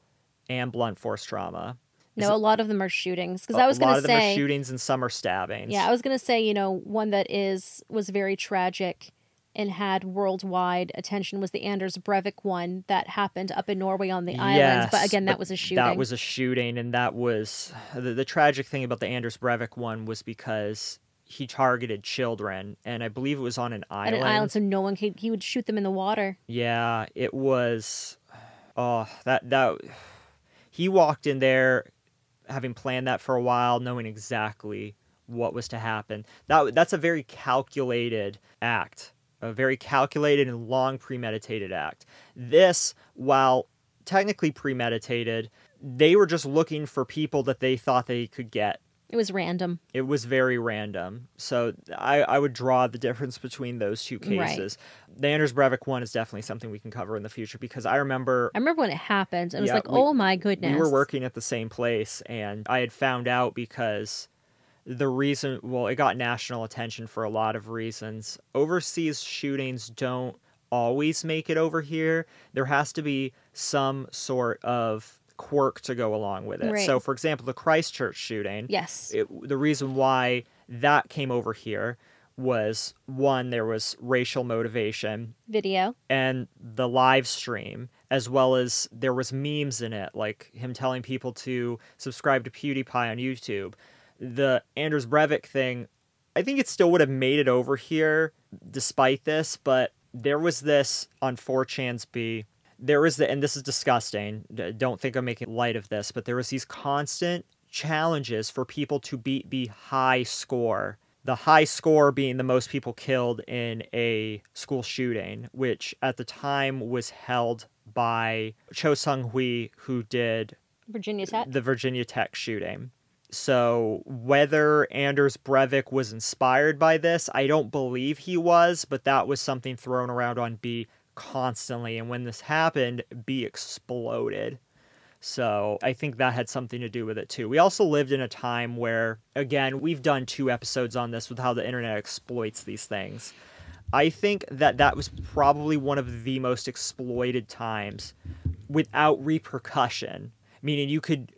and 0.51 0.73
blunt 0.73 0.99
force 0.99 1.25
trauma. 1.25 1.77
No, 2.17 2.29
it- 2.29 2.35
a 2.35 2.37
lot 2.37 2.61
of 2.61 2.69
them 2.69 2.83
are 2.83 2.89
shootings. 2.89 3.43
Because 3.43 3.57
I 3.57 3.67
was 3.67 3.79
going 3.79 3.95
to 3.95 4.01
say, 4.03 4.07
a 4.07 4.13
lot 4.13 4.17
of 4.17 4.21
them 4.23 4.31
are 4.33 4.35
shootings 4.35 4.71
and 4.71 4.81
some 4.81 5.03
are 5.05 5.09
stabbings. 5.09 5.73
yeah, 5.73 5.87
I 5.87 5.91
was 5.91 6.03
going 6.03 6.17
to 6.17 6.25
say, 6.25 6.41
you 6.43 6.55
know, 6.55 6.71
one 6.85 7.11
that 7.11 7.31
is 7.31 7.83
was 7.89 8.09
very 8.11 8.37
tragic 8.37 9.11
and 9.55 9.71
had 9.71 10.03
worldwide 10.05 10.91
attention 10.95 11.39
was 11.41 11.51
the 11.51 11.63
Anders 11.65 11.99
Breivik 11.99 12.43
one 12.43 12.85
that 12.87 13.07
happened 13.09 13.53
up 13.53 13.69
in 13.69 13.79
Norway 13.79 14.09
on 14.09 14.25
the 14.25 14.37
islands. 14.39 14.89
But 14.91 15.05
again, 15.05 15.27
that 15.27 15.33
but 15.33 15.39
was 15.41 15.51
a 15.51 15.57
shooting. 15.57 15.77
That 15.77 15.97
was 15.99 16.11
a 16.11 16.17
shooting, 16.17 16.79
and 16.79 16.95
that 16.95 17.15
was 17.15 17.73
the, 17.95 18.15
the 18.15 18.25
tragic 18.25 18.67
thing 18.67 18.83
about 18.83 19.01
the 19.01 19.09
Anders 19.09 19.37
Breivik 19.37 19.77
one 19.77 20.07
was 20.07 20.23
because 20.23 20.99
he 21.25 21.47
targeted 21.47 22.03
children, 22.03 22.77
and 22.85 23.03
I 23.05 23.09
believe 23.09 23.39
it 23.39 23.43
was 23.43 23.59
on 23.59 23.73
an 23.75 23.85
at 23.91 23.95
island. 23.95 24.17
an 24.17 24.23
island, 24.23 24.53
so 24.53 24.61
no 24.61 24.81
one 24.81 24.97
could. 24.97 25.19
He 25.21 25.31
would 25.31 25.43
shoot 25.43 25.67
them 25.67 25.77
in 25.77 25.83
the 25.85 25.91
water. 25.91 26.39
Yeah, 26.47 27.07
it 27.15 27.35
was. 27.35 28.17
Oh, 28.75 29.07
that 29.25 29.51
that 29.51 29.81
he 30.71 30.89
walked 30.89 31.27
in 31.27 31.41
there, 31.41 31.85
having 32.53 32.75
planned 32.75 33.07
that 33.07 33.21
for 33.21 33.35
a 33.35 33.43
while, 33.43 33.81
knowing 33.81 34.07
exactly 34.07 34.95
what 35.27 35.55
was 35.55 35.69
to 35.69 35.79
happen. 35.79 36.27
That 36.49 36.75
that's 36.75 36.93
a 36.93 36.99
very 36.99 37.23
calculated 37.23 38.39
act, 38.61 39.13
a 39.41 39.53
very 39.53 39.77
calculated 39.77 40.49
and 40.49 40.69
long 40.69 40.99
premeditated 40.99 41.73
act. 41.73 42.07
This, 42.37 42.95
while 43.15 43.69
technically 44.05 44.51
premeditated, 44.51 45.51
they 45.81 46.17
were 46.17 46.27
just 46.27 46.47
looking 46.47 46.87
for 46.87 47.05
people 47.05 47.43
that 47.45 47.61
they 47.61 47.77
thought 47.77 48.07
they 48.07 48.27
could 48.27 48.51
get. 48.51 48.81
It 49.13 49.17
was 49.17 49.31
random. 49.31 49.79
It 49.93 50.03
was 50.03 50.25
very 50.25 50.57
random. 50.59 51.29
So 51.37 51.75
I, 51.97 52.23
I 52.23 52.39
would 52.39 52.55
draw 52.55 52.87
the 52.87 52.97
difference 52.99 53.37
between 53.39 53.79
those 53.79 54.03
two 54.05 54.19
Right. 54.19 54.49
cases. 54.49 54.79
The 55.17 55.29
Anders 55.29 55.53
Breivik 55.53 55.87
one 55.87 56.03
is 56.03 56.11
definitely 56.13 56.43
something 56.43 56.71
we 56.71 56.79
can 56.79 56.91
cover 56.91 57.15
in 57.17 57.23
the 57.23 57.29
future 57.29 57.59
because 57.59 57.85
I 57.85 57.97
remember 57.97 58.51
I 58.55 58.59
remember 58.59 58.81
when 58.81 58.91
it 58.91 58.97
happened. 58.97 59.53
It 59.53 59.61
was 59.61 59.69
Yeah, 59.69 59.75
like, 59.75 59.91
we- 59.91 59.99
oh 59.99 60.15
my 60.15 60.37
goodness. 60.37 60.73
we 60.73 60.79
were 60.79 60.89
working 60.91 61.25
at 61.25 61.35
the 61.35 61.43
same 61.43 61.69
place 61.69 62.23
and 62.27 62.67
I 62.71 62.79
had 62.81 62.93
found 62.93 63.29
out 63.29 63.55
because 63.55 64.29
the 64.87 65.07
reason 65.09 65.61
well 65.63 65.87
it 65.89 65.95
got 65.97 66.17
national 66.17 66.65
attention 66.65 67.07
for 67.07 67.23
a 67.23 67.31
lot 67.31 67.55
of 67.55 67.69
reasons. 67.69 68.39
Overseas 68.55 69.23
shootings 69.23 69.89
don't 69.89 70.37
always 70.71 71.23
make 71.23 71.51
it 71.51 71.59
over 71.59 71.83
here. 71.83 72.25
There 72.55 72.65
has 72.65 72.95
to 72.95 73.03
be 73.03 73.35
some 73.53 74.09
sort 74.11 74.59
of 74.65 75.21
quirk 75.43 75.81
to 75.83 75.95
go 75.95 76.15
along 76.15 76.47
with 76.47 76.63
it. 76.63 76.71
Right. 76.73 76.87
So 76.87 77.01
for 77.01 77.13
example, 77.13 77.45
the 77.45 77.53
Christchurch 77.53 78.17
shooting, 78.17 78.67
Yes. 78.69 79.11
it, 79.13 79.27
the 79.49 79.57
reason 79.57 79.95
why 79.97 80.45
that 80.69 81.09
came 81.09 81.31
over 81.33 81.53
here 81.53 81.99
was 82.37 82.95
one 83.07 83.51
there 83.51 83.67
was 83.67 83.95
racial 84.01 84.43
motivation 84.45 85.35
Video. 85.49 85.95
and 86.09 86.49
the 86.59 86.89
live 86.89 87.27
stream 87.27 87.89
as 88.11 88.29
well 88.31 88.55
as 88.55 88.89
there 88.91 89.13
was 89.13 89.33
memes 89.33 89.83
in 89.83 89.93
it 89.93 90.11
like 90.15 90.51
him 90.55 90.73
telling 90.73 91.03
people 91.03 91.33
to 91.33 91.79
subscribe 91.99 92.45
to 92.45 92.51
PewDiePie 92.51 93.11
on 93.11 93.17
YouTube. 93.19 93.75
The 94.19 94.63
Anders 94.77 95.07
Breivik 95.07 95.45
thing, 95.45 95.89
I 96.37 96.43
think 96.43 96.59
it 96.59 96.69
still 96.69 96.91
would 96.93 97.01
have 97.03 97.11
made 97.11 97.39
it 97.39 97.49
over 97.49 97.77
here 97.77 98.33
despite 98.71 99.25
this, 99.25 99.57
but 99.57 99.93
there 100.15 100.39
was 100.39 100.61
this 100.61 101.09
on 101.21 101.37
4chan's 101.37 102.05
B. 102.07 102.45
There 102.85 103.01
was 103.01 103.17
the 103.17 103.31
and 103.31 103.43
this 103.43 103.57
is 103.57 103.63
disgusting. 103.63 104.45
Don't 104.77 105.01
think 105.01 105.15
I'm 105.17 105.25
making 105.25 105.55
light 105.55 105.77
of 105.77 105.89
this, 105.89 106.11
but 106.11 106.25
there 106.25 106.37
was 106.37 106.49
these 106.49 106.65
constant 106.65 107.47
challenges 107.71 108.51
for 108.51 108.65
people 108.65 109.01
to 109.01 109.17
beat 109.17 109.49
the 109.51 109.67
high 109.67 110.25
score. 110.25 110.99
The 111.25 111.37
high 111.37 111.65
score 111.65 112.11
being 112.11 112.37
the 112.37 112.43
most 112.43 112.69
people 112.69 112.93
killed 112.93 113.41
in 113.47 113.85
a 113.95 114.43
school 114.53 114.83
shooting, 114.83 115.49
which 115.53 115.95
at 116.03 116.17
the 116.17 116.25
time 116.25 116.81
was 116.81 117.11
held 117.11 117.67
by 117.95 118.55
Cho 118.75 118.93
Seung-Hui, 118.93 119.69
who 119.77 120.03
did 120.03 120.57
Virginia 120.89 121.27
Tech. 121.27 121.51
the 121.51 121.61
Virginia 121.61 122.05
Tech 122.05 122.35
shooting. 122.35 122.91
So 123.31 124.03
whether 124.05 124.87
Anders 124.93 125.37
Breivik 125.37 125.91
was 125.91 126.13
inspired 126.13 126.79
by 126.79 126.99
this, 126.99 127.31
I 127.33 127.47
don't 127.47 127.71
believe 127.71 128.19
he 128.19 128.37
was, 128.37 128.85
but 128.85 129.05
that 129.05 129.27
was 129.27 129.41
something 129.41 129.77
thrown 129.77 130.11
around 130.11 130.39
on 130.39 130.57
B 130.57 130.89
constantly. 131.15 131.99
And 131.99 132.09
when 132.09 132.25
this 132.25 132.41
happened, 132.41 133.03
B 133.27 133.45
exploded. 133.45 134.59
So 135.21 135.79
I 135.83 135.93
think 135.93 136.17
that 136.17 136.35
had 136.35 136.49
something 136.49 136.81
to 136.81 136.89
do 136.89 137.07
with 137.07 137.17
it 137.17 137.29
too. 137.29 137.49
We 137.49 137.59
also 137.59 137.85
lived 137.85 138.11
in 138.11 138.21
a 138.21 138.29
time 138.29 138.77
where, 138.77 139.21
again, 139.37 139.81
we've 139.81 140.03
done 140.03 140.27
two 140.27 140.51
episodes 140.51 140.97
on 140.97 141.13
this 141.13 141.29
with 141.29 141.39
how 141.39 141.55
the 141.55 141.65
internet 141.65 141.97
exploits 141.97 142.65
these 142.65 142.87
things. 142.87 143.33
I 143.93 144.09
think 144.09 144.45
that 144.51 144.79
that 144.79 144.97
was 144.97 145.11
probably 145.11 145.77
one 145.77 145.99
of 145.99 146.25
the 146.25 146.39
most 146.41 146.67
exploited 146.67 147.49
times 147.49 148.15
without 148.69 149.25
repercussion, 149.25 150.33
meaning 150.63 150.89
you 150.89 151.01
could 151.01 151.33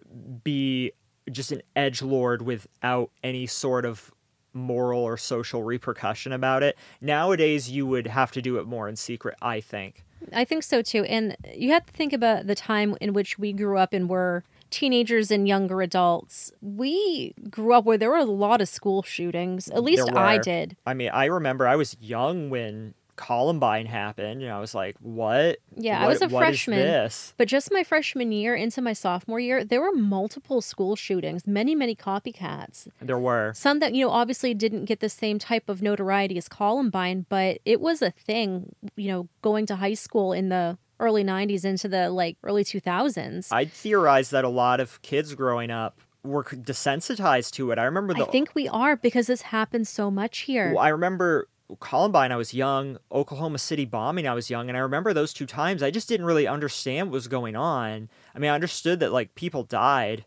be 0.45 0.93
just 1.31 1.53
an 1.53 1.63
edge 1.75 2.01
lord 2.01 2.43
without 2.43 3.11
any 3.23 3.47
sort 3.47 3.85
of 3.85 4.13
moral 4.55 5.03
or 5.03 5.17
social 5.17 5.63
repercussion 5.63 6.33
about 6.33 6.63
it. 6.63 6.77
Nowadays, 7.01 7.71
you 7.71 7.87
would 7.87 8.07
have 8.07 8.33
to 8.33 8.43
do 8.43 8.59
it 8.59 8.67
more 8.67 8.89
in 8.89 8.97
secret, 8.97 9.37
I 9.43 9.61
think. 9.61 10.05
I 10.33 10.45
think 10.45 10.63
so 10.63 10.81
too. 10.81 11.05
And 11.05 11.37
you 11.55 11.73
have 11.73 11.87
to 11.87 11.93
think 11.93 12.13
about 12.13 12.47
the 12.47 12.55
time 12.55 12.97
in 13.01 13.13
which 13.13 13.39
we 13.39 13.53
grew 13.53 13.79
up 13.79 13.93
and 13.93 14.09
were 14.09 14.45
teenagers 14.71 15.31
and 15.31 15.47
younger 15.47 15.83
adults. 15.83 16.51
We 16.61 17.35
grew 17.51 17.75
up 17.75 17.85
where 17.85 17.99
there 17.99 18.11
were 18.11 18.17
a 18.17 18.25
lot 18.25 18.61
of 18.61 18.69
school 18.69 19.03
shootings. 19.03 19.69
At 19.69 19.85
least 19.85 20.11
I 20.13 20.39
did. 20.39 20.77
I 20.87 20.95
mean, 20.95 21.11
I 21.13 21.27
remember 21.27 21.69
I 21.69 21.77
was 21.77 21.97
young 22.01 22.51
when 22.51 22.95
Columbine 23.17 23.87
happened, 23.87 24.43
and 24.43 24.51
I 24.51 24.61
was 24.61 24.75
like, 24.75 24.97
"What? 25.01 25.59
Yeah, 25.77 26.05
I 26.05 26.09
was 26.09 26.23
a 26.23 26.29
what 26.29 26.41
freshman. 26.41 26.79
this?" 26.79 27.35
But 27.37 27.49
just 27.49 27.73
my 27.73 27.85
freshman 27.85 28.33
year 28.33 28.55
into 28.55 28.83
my 28.83 28.93
sophomore 28.93 29.41
year, 29.41 29.65
there 29.65 29.81
were 29.81 29.93
multiple 29.93 30.61
school 30.61 30.97
shootings, 30.97 31.47
many, 31.47 31.75
many 31.75 31.95
copycats. 31.95 32.89
There 33.01 33.19
were. 33.19 33.53
Some 33.55 33.79
that, 33.81 33.95
you 33.95 34.05
know, 34.05 34.11
obviously 34.11 34.55
didn't 34.55 34.87
get 34.87 35.01
the 35.01 35.09
same 35.09 35.39
type 35.39 35.69
of 35.69 35.83
notoriety 35.83 36.37
as 36.37 36.49
Columbine, 36.49 37.27
but 37.29 37.59
it 37.65 37.81
was 37.81 38.03
a 38.03 38.11
thing, 38.11 38.75
you 38.97 39.09
know, 39.09 39.29
going 39.43 39.67
to 39.67 39.77
high 39.77 39.95
school 39.95 40.33
in 40.33 40.49
the 40.49 40.79
early 41.01 41.25
90s 41.25 41.65
into 41.65 41.89
the 41.89 42.11
like 42.11 42.37
early 42.43 42.65
2000s. 42.65 43.49
I'd 43.53 43.73
theorize 43.73 44.31
that 44.31 44.45
a 44.45 44.49
lot 44.49 44.81
of 44.81 45.01
kids 45.03 45.35
growing 45.35 45.71
up 45.71 46.01
were 46.25 46.43
desensitized 46.43 47.53
to 47.53 47.71
it. 47.71 47.79
I 47.79 47.85
remember 47.85 48.15
the. 48.15 48.27
I 48.27 48.31
think 48.31 48.55
we 48.55 48.67
are 48.69 48.97
because 48.97 49.27
this 49.27 49.43
happens 49.43 49.89
so 49.89 50.11
much 50.11 50.41
here. 50.41 50.73
Well, 50.75 50.83
I 50.83 50.89
remember 50.89 51.49
Columbine, 51.81 52.31
I 52.31 52.37
was 52.37 52.53
young. 52.55 52.99
Oklahoma 53.11 53.59
City 53.59 53.85
bombing, 53.85 54.29
I 54.29 54.35
was 54.35 54.51
young. 54.51 54.69
And 54.69 54.77
I 54.77 54.81
remember 54.81 55.13
those 55.13 55.33
two 55.33 55.47
times, 55.47 55.83
I 55.83 55.91
just 55.91 56.09
didn't 56.09 56.27
really 56.27 56.47
understand 56.47 57.09
what 57.09 57.15
was 57.15 57.29
going 57.29 57.57
on. 57.57 58.09
I 58.35 58.39
mean, 58.39 58.51
I 58.51 58.55
understood 58.55 59.01
that, 59.01 59.13
like, 59.13 59.35
people 59.35 59.63
died, 59.63 60.25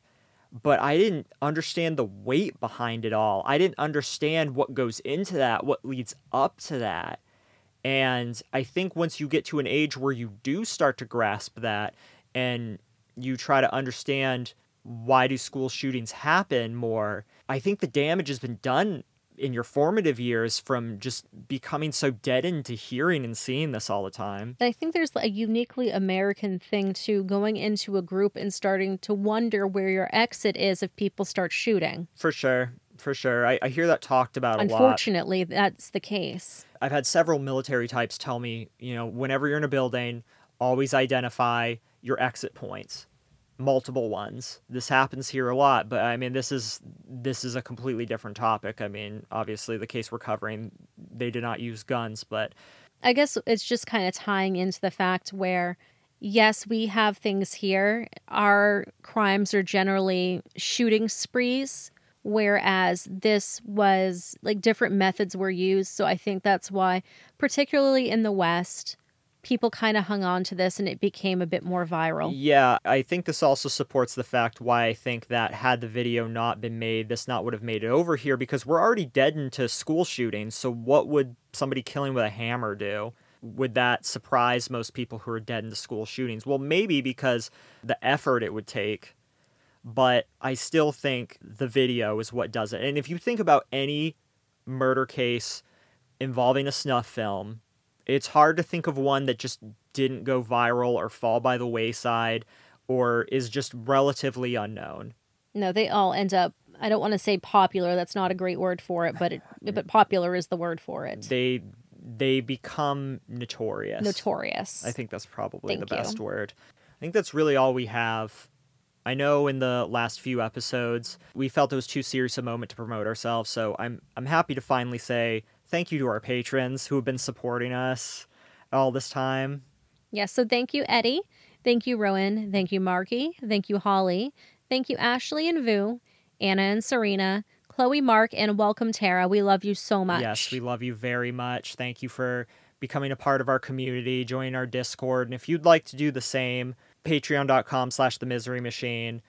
but 0.63 0.79
I 0.79 0.97
didn't 0.97 1.27
understand 1.41 1.97
the 1.97 2.05
weight 2.05 2.59
behind 2.59 3.05
it 3.05 3.13
all. 3.13 3.43
I 3.45 3.57
didn't 3.57 3.77
understand 3.77 4.55
what 4.55 4.73
goes 4.73 4.99
into 5.01 5.35
that, 5.35 5.63
what 5.63 5.85
leads 5.85 6.15
up 6.31 6.57
to 6.61 6.79
that. 6.79 7.19
And 7.83 8.41
I 8.51 8.63
think 8.63 8.95
once 8.95 9.19
you 9.19 9.27
get 9.27 9.45
to 9.45 9.59
an 9.59 9.67
age 9.67 9.95
where 9.95 10.11
you 10.11 10.33
do 10.43 10.65
start 10.65 10.97
to 10.97 11.05
grasp 11.05 11.59
that 11.59 11.93
and 12.33 12.79
you 13.15 13.37
try 13.37 13.61
to 13.61 13.73
understand 13.73 14.53
why 14.83 15.27
do 15.27 15.37
school 15.37 15.69
shootings 15.69 16.11
happen 16.11 16.75
more, 16.75 17.25
I 17.47 17.59
think 17.59 17.79
the 17.79 17.87
damage 17.87 18.27
has 18.29 18.39
been 18.39 18.59
done 18.61 19.03
in 19.37 19.53
your 19.53 19.63
formative 19.63 20.19
years 20.19 20.59
from 20.59 20.99
just 20.99 21.25
becoming 21.47 21.91
so 21.91 22.11
deadened 22.11 22.65
to 22.65 22.75
hearing 22.75 23.23
and 23.23 23.37
seeing 23.37 23.71
this 23.71 23.89
all 23.89 24.03
the 24.03 24.11
time. 24.11 24.55
I 24.59 24.71
think 24.71 24.93
there's 24.93 25.11
a 25.15 25.29
uniquely 25.29 25.89
American 25.89 26.59
thing 26.59 26.93
to 26.93 27.23
going 27.23 27.57
into 27.57 27.97
a 27.97 28.01
group 28.01 28.35
and 28.35 28.53
starting 28.53 28.97
to 28.99 29.13
wonder 29.13 29.67
where 29.67 29.89
your 29.89 30.09
exit 30.11 30.57
is 30.57 30.81
if 30.83 30.95
people 30.95 31.25
start 31.25 31.51
shooting. 31.51 32.07
For 32.15 32.31
sure. 32.31 32.73
For 32.97 33.13
sure. 33.13 33.45
I, 33.45 33.59
I 33.61 33.69
hear 33.69 33.87
that 33.87 34.01
talked 34.01 34.37
about 34.37 34.55
a 34.55 34.63
lot. 34.63 34.71
Unfortunately, 34.71 35.43
that's 35.43 35.91
the 35.91 35.99
case. 35.99 36.65
I've 36.81 36.91
had 36.91 37.05
several 37.05 37.39
military 37.39 37.87
types 37.87 38.17
tell 38.17 38.39
me, 38.39 38.69
you 38.79 38.95
know, 38.95 39.05
whenever 39.05 39.47
you're 39.47 39.57
in 39.57 39.63
a 39.63 39.67
building, 39.67 40.23
always 40.59 40.93
identify 40.93 41.75
your 42.01 42.21
exit 42.21 42.53
points, 42.53 43.06
multiple 43.57 44.09
ones. 44.09 44.61
This 44.69 44.89
happens 44.89 45.29
here 45.29 45.49
a 45.49 45.55
lot, 45.55 45.89
but 45.89 46.01
I 46.01 46.17
mean, 46.17 46.33
this 46.33 46.51
is 46.51 46.79
this 47.07 47.43
is 47.43 47.55
a 47.55 47.61
completely 47.61 48.05
different 48.05 48.37
topic. 48.37 48.81
I 48.81 48.87
mean, 48.87 49.25
obviously, 49.31 49.77
the 49.77 49.87
case 49.87 50.11
we're 50.11 50.19
covering, 50.19 50.71
they 50.97 51.31
did 51.31 51.41
not 51.41 51.59
use 51.59 51.83
guns, 51.83 52.23
but 52.23 52.53
I 53.03 53.13
guess 53.13 53.37
it's 53.45 53.63
just 53.63 53.87
kind 53.87 54.07
of 54.07 54.13
tying 54.13 54.55
into 54.55 54.81
the 54.81 54.91
fact 54.91 55.29
where, 55.33 55.77
yes, 56.19 56.67
we 56.67 56.87
have 56.87 57.17
things 57.17 57.53
here. 57.53 58.07
Our 58.27 58.85
crimes 59.03 59.53
are 59.53 59.63
generally 59.63 60.41
shooting 60.55 61.09
sprees, 61.09 61.91
whereas 62.23 63.07
this 63.09 63.61
was 63.65 64.35
like 64.41 64.61
different 64.61 64.95
methods 64.95 65.37
were 65.37 65.51
used. 65.51 65.91
So 65.91 66.05
I 66.05 66.15
think 66.15 66.43
that's 66.43 66.71
why, 66.71 67.03
particularly 67.37 68.09
in 68.09 68.23
the 68.23 68.31
West, 68.31 68.97
people 69.47 69.69
kind 69.69 69.95
of 69.95 70.03
hung 70.03 70.25
on 70.25 70.43
to 70.43 70.53
this 70.53 70.77
and 70.77 70.89
it 70.89 70.99
became 70.99 71.41
a 71.41 71.45
bit 71.45 71.63
more 71.63 71.85
viral. 71.85 72.29
Yeah, 72.35 72.79
I 72.83 73.01
think 73.01 73.23
this 73.23 73.41
also 73.41 73.69
supports 73.69 74.13
the 74.13 74.23
fact 74.25 74.59
why 74.59 74.87
I 74.87 74.93
think 74.93 75.27
that 75.27 75.53
had 75.53 75.79
the 75.79 75.87
video 75.87 76.27
not 76.27 76.59
been 76.59 76.77
made, 76.79 77.07
this 77.07 77.29
not 77.29 77.45
would 77.45 77.53
have 77.53 77.63
made 77.63 77.81
it 77.81 77.87
over 77.87 78.17
here 78.17 78.35
because 78.35 78.65
we're 78.65 78.81
already 78.81 79.05
dead 79.05 79.37
into 79.37 79.69
school 79.69 80.03
shootings. 80.03 80.53
So 80.53 80.69
what 80.69 81.07
would 81.07 81.37
somebody 81.53 81.81
killing 81.81 82.13
with 82.13 82.25
a 82.25 82.29
hammer 82.29 82.75
do? 82.75 83.13
Would 83.41 83.73
that 83.75 84.05
surprise 84.05 84.69
most 84.69 84.93
people 84.93 85.19
who 85.19 85.31
are 85.31 85.39
dead 85.39 85.63
into 85.63 85.77
school 85.77 86.05
shootings? 86.05 86.45
Well, 86.45 86.57
maybe 86.57 86.99
because 86.99 87.49
the 87.81 87.97
effort 88.05 88.43
it 88.43 88.53
would 88.53 88.67
take, 88.67 89.15
but 89.81 90.27
I 90.41 90.55
still 90.55 90.91
think 90.91 91.37
the 91.41 91.69
video 91.69 92.19
is 92.19 92.33
what 92.33 92.51
does 92.51 92.73
it. 92.73 92.83
And 92.83 92.97
if 92.97 93.09
you 93.09 93.17
think 93.17 93.39
about 93.39 93.65
any 93.71 94.17
murder 94.65 95.05
case 95.05 95.63
involving 96.19 96.67
a 96.67 96.71
snuff 96.73 97.05
film, 97.07 97.61
it's 98.07 98.27
hard 98.27 98.57
to 98.57 98.63
think 98.63 98.87
of 98.87 98.97
one 98.97 99.25
that 99.25 99.37
just 99.37 99.59
didn't 99.93 100.23
go 100.23 100.41
viral 100.41 100.91
or 100.91 101.09
fall 101.09 101.39
by 101.39 101.57
the 101.57 101.67
wayside 101.67 102.45
or 102.87 103.23
is 103.31 103.49
just 103.49 103.73
relatively 103.73 104.55
unknown. 104.55 105.13
No, 105.53 105.71
they 105.71 105.89
all 105.89 106.13
end 106.13 106.33
up. 106.33 106.53
I 106.79 106.89
don't 106.89 107.01
want 107.01 107.13
to 107.13 107.19
say 107.19 107.37
popular. 107.37 107.95
That's 107.95 108.15
not 108.15 108.31
a 108.31 108.35
great 108.35 108.59
word 108.59 108.81
for 108.81 109.05
it, 109.07 109.15
but 109.19 109.33
it, 109.33 109.41
but 109.73 109.87
popular 109.87 110.35
is 110.35 110.47
the 110.47 110.57
word 110.57 110.79
for 110.79 111.05
it. 111.05 111.23
They 111.23 111.61
they 111.99 112.39
become 112.39 113.19
notorious. 113.27 114.03
Notorious. 114.03 114.85
I 114.85 114.91
think 114.91 115.09
that's 115.09 115.25
probably 115.25 115.75
the 115.75 115.85
Thank 115.85 115.91
you. 115.91 115.97
best 115.97 116.19
word. 116.19 116.53
I 116.59 116.99
think 116.99 117.13
that's 117.13 117.33
really 117.33 117.55
all 117.55 117.73
we 117.73 117.87
have 117.87 118.47
I 119.07 119.13
know 119.13 119.47
in 119.47 119.59
the 119.59 119.87
last 119.89 120.19
few 120.19 120.41
episodes 120.41 121.17
we 121.33 121.47
felt 121.47 121.71
it 121.71 121.77
was 121.77 121.87
too 121.87 122.03
serious 122.03 122.37
a 122.37 122.41
moment 122.41 122.71
to 122.71 122.75
promote 122.75 123.07
ourselves, 123.07 123.49
so 123.49 123.73
I'm 123.79 124.01
I'm 124.17 124.25
happy 124.25 124.53
to 124.53 124.59
finally 124.59 124.97
say 124.97 125.43
thank 125.67 125.91
you 125.91 125.99
to 125.99 126.07
our 126.07 126.19
patrons 126.19 126.87
who 126.87 126.95
have 126.95 127.05
been 127.05 127.17
supporting 127.17 127.73
us 127.73 128.27
all 128.71 128.91
this 128.91 129.09
time. 129.09 129.63
Yes, 130.11 130.31
so 130.31 130.45
thank 130.45 130.73
you, 130.73 130.85
Eddie. 130.87 131.21
Thank 131.63 131.85
you, 131.85 131.97
Rowan. 131.97 132.51
Thank 132.51 132.71
you, 132.71 132.79
Marky. 132.79 133.37
Thank 133.45 133.69
you, 133.69 133.77
Holly. 133.77 134.33
Thank 134.69 134.89
you, 134.89 134.97
Ashley 134.97 135.47
and 135.47 135.65
Vu, 135.65 135.99
Anna 136.39 136.61
and 136.61 136.83
Serena, 136.83 137.43
Chloe, 137.67 138.01
Mark, 138.01 138.31
and 138.33 138.57
welcome, 138.57 138.91
Tara. 138.91 139.27
We 139.27 139.41
love 139.41 139.63
you 139.63 139.75
so 139.75 140.03
much. 140.03 140.21
Yes, 140.21 140.51
we 140.51 140.59
love 140.59 140.81
you 140.81 140.93
very 140.93 141.31
much. 141.31 141.75
Thank 141.75 142.01
you 142.01 142.09
for 142.09 142.47
becoming 142.79 143.11
a 143.11 143.15
part 143.15 143.41
of 143.41 143.49
our 143.49 143.59
community, 143.59 144.23
joining 144.23 144.55
our 144.55 144.65
Discord. 144.65 145.27
And 145.27 145.33
if 145.33 145.49
you'd 145.49 145.65
like 145.65 145.83
to 145.85 145.95
do 145.95 146.11
the 146.11 146.21
same, 146.21 146.75
patreon.com 147.03 147.91
slash 147.91 148.17
the 148.17 148.25
misery 148.25 148.61
machine. 148.61 149.21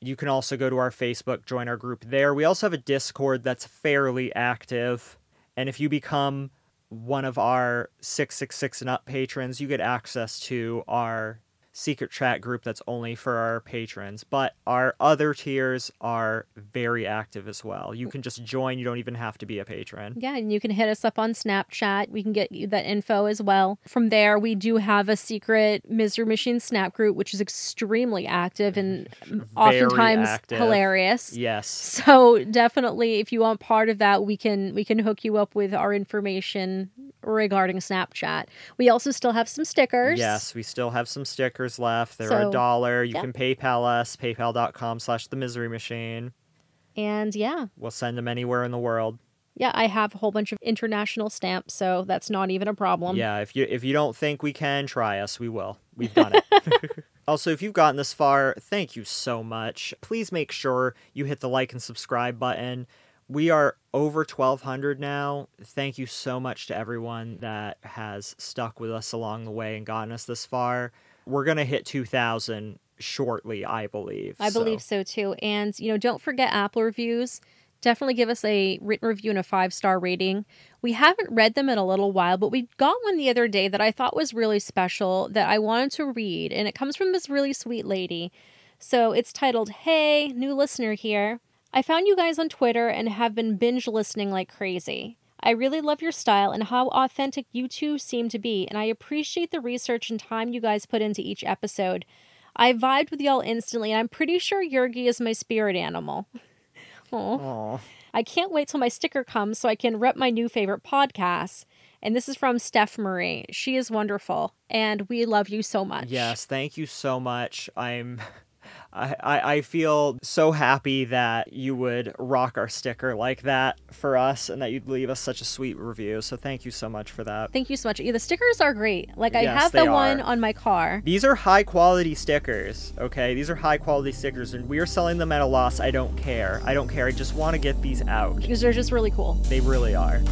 You 0.00 0.16
can 0.16 0.28
also 0.28 0.56
go 0.56 0.68
to 0.68 0.76
our 0.76 0.90
Facebook, 0.90 1.46
join 1.46 1.68
our 1.68 1.76
group 1.76 2.04
there. 2.06 2.34
We 2.34 2.44
also 2.44 2.66
have 2.66 2.74
a 2.74 2.78
Discord 2.78 3.42
that's 3.42 3.64
fairly 3.64 4.34
active. 4.34 5.18
And 5.56 5.68
if 5.68 5.80
you 5.80 5.88
become 5.88 6.50
one 6.88 7.24
of 7.24 7.38
our 7.38 7.90
666 8.00 8.80
and 8.82 8.90
up 8.90 9.06
patrons, 9.06 9.60
you 9.60 9.68
get 9.68 9.80
access 9.80 10.38
to 10.40 10.84
our 10.86 11.40
secret 11.76 12.10
chat 12.10 12.40
group 12.40 12.64
that's 12.64 12.80
only 12.86 13.14
for 13.14 13.36
our 13.36 13.60
patrons. 13.60 14.24
But 14.24 14.54
our 14.66 14.96
other 14.98 15.34
tiers 15.34 15.90
are 16.00 16.46
very 16.56 17.06
active 17.06 17.46
as 17.46 17.62
well. 17.62 17.94
You 17.94 18.08
can 18.08 18.22
just 18.22 18.42
join, 18.44 18.78
you 18.78 18.84
don't 18.84 18.96
even 18.96 19.14
have 19.14 19.36
to 19.38 19.46
be 19.46 19.58
a 19.58 19.64
patron. 19.64 20.14
Yeah, 20.16 20.36
and 20.36 20.50
you 20.50 20.58
can 20.58 20.70
hit 20.70 20.88
us 20.88 21.04
up 21.04 21.18
on 21.18 21.32
Snapchat. 21.32 22.08
We 22.08 22.22
can 22.22 22.32
get 22.32 22.50
you 22.50 22.66
that 22.68 22.86
info 22.86 23.26
as 23.26 23.42
well. 23.42 23.78
From 23.86 24.08
there, 24.08 24.38
we 24.38 24.54
do 24.54 24.78
have 24.78 25.10
a 25.10 25.16
secret 25.16 25.88
Misery 25.88 26.24
Machine 26.24 26.60
Snap 26.60 26.94
group, 26.94 27.14
which 27.14 27.34
is 27.34 27.40
extremely 27.42 28.26
active 28.26 28.78
and 28.78 29.08
oftentimes 29.56 30.28
active. 30.28 30.58
hilarious. 30.58 31.36
Yes. 31.36 31.68
So 31.68 32.42
definitely, 32.44 33.16
if 33.16 33.32
you 33.32 33.40
want 33.40 33.60
part 33.60 33.90
of 33.90 33.98
that, 33.98 34.24
we 34.24 34.36
can 34.36 34.74
we 34.74 34.84
can 34.84 34.98
hook 34.98 35.24
you 35.24 35.36
up 35.36 35.54
with 35.54 35.74
our 35.74 35.92
information 35.92 36.90
regarding 37.26 37.78
Snapchat. 37.78 38.46
We 38.78 38.88
also 38.88 39.10
still 39.10 39.32
have 39.32 39.48
some 39.48 39.64
stickers. 39.64 40.18
Yes, 40.18 40.54
we 40.54 40.62
still 40.62 40.90
have 40.90 41.08
some 41.08 41.24
stickers 41.24 41.65
left. 41.78 42.18
They're 42.18 42.28
So, 42.28 42.48
a 42.48 42.52
dollar. 42.52 43.02
You 43.04 43.14
yeah. 43.14 43.20
can 43.20 43.32
PayPal 43.32 43.84
us, 43.84 44.16
paypal.com 44.16 45.00
slash 45.00 45.26
the 45.26 45.36
misery 45.36 45.68
machine. 45.68 46.32
And 46.96 47.34
yeah, 47.34 47.66
We'll 47.76 47.90
send 47.90 48.16
them 48.16 48.28
anywhere 48.28 48.64
in 48.64 48.70
the 48.70 48.78
world. 48.78 49.18
yeah, 49.54 49.70
I 49.74 49.86
have 49.86 50.14
a 50.14 50.18
whole 50.18 50.30
bunch 50.32 50.52
of 50.52 50.58
international 50.62 51.28
stamps, 51.30 51.74
so 51.74 52.04
that's 52.06 52.30
not 52.30 52.50
even 52.50 52.68
a 52.68 52.74
problem. 52.74 53.16
yeah, 53.16 53.38
if 53.38 53.54
you 53.56 53.66
if 53.68 53.84
you 53.84 53.92
don't 53.92 54.16
think 54.16 54.42
we 54.42 54.52
can, 54.52 54.86
try 54.86 55.18
us. 55.18 55.38
We 55.40 55.48
will. 55.48 55.78
We've 55.96 56.12
done 56.14 56.32
it. 56.34 57.04
also, 57.28 57.50
if 57.50 57.60
you've 57.62 57.72
gotten 57.74 57.96
this 57.96 58.12
far, 58.14 58.54
thank 58.60 58.96
you 58.96 59.04
so 59.04 59.42
much. 59.42 59.92
Please 60.00 60.30
make 60.32 60.52
sure 60.52 60.94
you 61.12 61.24
hit 61.26 61.40
the 61.40 61.48
like 61.48 61.72
and 61.72 61.82
subscribe 61.82 62.38
button. 62.38 62.86
We 63.28 63.50
are 63.50 63.76
over 63.92 64.20
1200 64.20 65.00
now. 65.00 65.48
Thank 65.60 65.98
you 65.98 66.06
so 66.06 66.38
much 66.38 66.66
to 66.68 66.76
everyone 66.76 67.38
that 67.40 67.78
has 67.82 68.36
stuck 68.38 68.78
with 68.78 68.90
us 68.92 69.10
along 69.12 69.44
the 69.46 69.50
way 69.50 69.76
and 69.76 69.84
gotten 69.84 70.12
us 70.12 70.24
this 70.24 70.46
far. 70.46 70.92
We're 71.26 71.44
going 71.44 71.56
to 71.56 71.64
hit 71.64 71.84
2000 71.84 72.78
shortly, 72.98 73.64
I 73.64 73.86
believe. 73.86 74.36
I 74.40 74.50
believe 74.50 74.82
so 74.82 75.02
too. 75.02 75.34
And, 75.42 75.78
you 75.78 75.90
know, 75.90 75.98
don't 75.98 76.20
forget 76.20 76.52
Apple 76.52 76.82
reviews. 76.82 77.40
Definitely 77.82 78.14
give 78.14 78.28
us 78.28 78.44
a 78.44 78.78
written 78.80 79.08
review 79.08 79.30
and 79.30 79.38
a 79.38 79.42
five 79.42 79.74
star 79.74 79.98
rating. 79.98 80.44
We 80.82 80.92
haven't 80.92 81.30
read 81.30 81.54
them 81.54 81.68
in 81.68 81.78
a 81.78 81.86
little 81.86 82.10
while, 82.10 82.38
but 82.38 82.50
we 82.50 82.68
got 82.78 82.96
one 83.02 83.16
the 83.16 83.28
other 83.28 83.48
day 83.48 83.68
that 83.68 83.80
I 83.80 83.90
thought 83.90 84.16
was 84.16 84.32
really 84.32 84.58
special 84.58 85.28
that 85.30 85.48
I 85.48 85.58
wanted 85.58 85.92
to 85.92 86.06
read. 86.06 86.52
And 86.52 86.66
it 86.66 86.74
comes 86.74 86.96
from 86.96 87.12
this 87.12 87.28
really 87.28 87.52
sweet 87.52 87.86
lady. 87.86 88.32
So 88.78 89.12
it's 89.12 89.32
titled, 89.32 89.70
Hey, 89.70 90.28
new 90.28 90.54
listener 90.54 90.94
here. 90.94 91.40
I 91.72 91.82
found 91.82 92.06
you 92.06 92.16
guys 92.16 92.38
on 92.38 92.48
Twitter 92.48 92.88
and 92.88 93.08
have 93.08 93.34
been 93.34 93.56
binge 93.56 93.86
listening 93.86 94.30
like 94.30 94.52
crazy. 94.52 95.18
I 95.46 95.50
really 95.50 95.80
love 95.80 96.02
your 96.02 96.10
style 96.10 96.50
and 96.50 96.64
how 96.64 96.88
authentic 96.88 97.46
you 97.52 97.68
two 97.68 97.98
seem 97.98 98.28
to 98.30 98.38
be, 98.38 98.66
and 98.66 98.76
I 98.76 98.82
appreciate 98.82 99.52
the 99.52 99.60
research 99.60 100.10
and 100.10 100.18
time 100.18 100.52
you 100.52 100.60
guys 100.60 100.86
put 100.86 101.00
into 101.00 101.22
each 101.22 101.44
episode. 101.44 102.04
I 102.56 102.72
vibed 102.72 103.12
with 103.12 103.20
y'all 103.20 103.42
instantly, 103.42 103.92
and 103.92 104.00
I'm 104.00 104.08
pretty 104.08 104.40
sure 104.40 104.60
Yergy 104.60 105.06
is 105.06 105.20
my 105.20 105.32
spirit 105.32 105.76
animal. 105.76 106.26
Aw. 107.12 107.36
Aw. 107.38 107.78
I 108.12 108.24
can't 108.24 108.50
wait 108.50 108.66
till 108.66 108.80
my 108.80 108.88
sticker 108.88 109.22
comes 109.22 109.56
so 109.60 109.68
I 109.68 109.76
can 109.76 110.00
rep 110.00 110.16
my 110.16 110.30
new 110.30 110.48
favorite 110.48 110.82
podcast. 110.82 111.64
And 112.02 112.16
this 112.16 112.28
is 112.28 112.34
from 112.34 112.58
Steph 112.58 112.98
Marie. 112.98 113.44
She 113.52 113.76
is 113.76 113.88
wonderful, 113.88 114.52
and 114.68 115.02
we 115.02 115.24
love 115.26 115.48
you 115.48 115.62
so 115.62 115.84
much. 115.84 116.08
Yes, 116.08 116.44
thank 116.44 116.76
you 116.76 116.86
so 116.86 117.20
much. 117.20 117.70
I'm 117.76 118.20
I, 118.96 119.14
I 119.20 119.52
I 119.56 119.60
feel 119.60 120.18
so 120.22 120.52
happy 120.52 121.04
that 121.06 121.52
you 121.52 121.74
would 121.76 122.14
rock 122.18 122.56
our 122.56 122.68
sticker 122.68 123.14
like 123.14 123.42
that 123.42 123.78
for 123.92 124.16
us 124.16 124.48
and 124.48 124.62
that 124.62 124.72
you'd 124.72 124.88
leave 124.88 125.10
us 125.10 125.20
such 125.20 125.40
a 125.40 125.44
sweet 125.44 125.76
review. 125.76 126.22
So 126.22 126.36
thank 126.36 126.64
you 126.64 126.70
so 126.70 126.88
much 126.88 127.10
for 127.10 127.22
that. 127.24 127.52
Thank 127.52 127.68
you 127.70 127.76
so 127.76 127.88
much. 127.90 128.00
Yeah, 128.00 128.12
the 128.12 128.18
stickers 128.18 128.60
are 128.60 128.72
great. 128.72 129.10
Like 129.16 129.34
I 129.34 129.42
Yes, 129.42 129.62
have 129.62 129.72
the 129.72 129.90
one 129.90 130.20
on 130.20 130.40
my 130.40 130.52
car. 130.52 131.02
These 131.04 131.24
are 131.24 131.34
high 131.34 131.62
quality 131.62 132.14
stickers, 132.14 132.92
okay? 132.98 133.34
These 133.34 133.50
are 133.50 133.54
high 133.54 133.78
quality 133.78 134.12
stickers 134.12 134.54
and 134.54 134.68
we 134.68 134.78
are 134.78 134.86
selling 134.86 135.18
them 135.18 135.30
at 135.32 135.42
a 135.42 135.46
loss. 135.46 135.78
I 135.80 135.90
don't 135.90 136.16
care. 136.16 136.60
I 136.64 136.72
don't 136.74 136.88
care. 136.88 137.06
I 137.06 137.12
just 137.12 137.34
want 137.34 137.54
to 137.54 137.58
get 137.58 137.80
these 137.82 138.02
out. 138.08 138.36
Because 138.36 138.60
they're 138.60 138.72
just 138.72 138.92
really 138.92 139.10
cool. 139.10 139.34
They 139.48 139.60
really 139.60 139.94
are. 139.94 140.22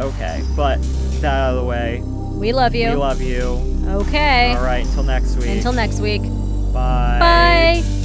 Okay, 0.00 0.42
but 0.56 0.80
that 1.20 1.34
out 1.34 1.54
of 1.54 1.62
the 1.62 1.68
way. 1.68 2.00
We 2.38 2.52
love 2.52 2.74
you. 2.74 2.88
We 2.90 2.94
love 2.96 3.20
you. 3.22 3.42
okay. 3.86 4.54
All 4.54 4.64
right, 4.64 4.84
until 4.84 5.02
next 5.02 5.36
week. 5.36 5.48
Until 5.48 5.72
next 5.72 6.00
week. 6.00 6.22
Bye. 6.72 7.18
Bye. 7.82 8.01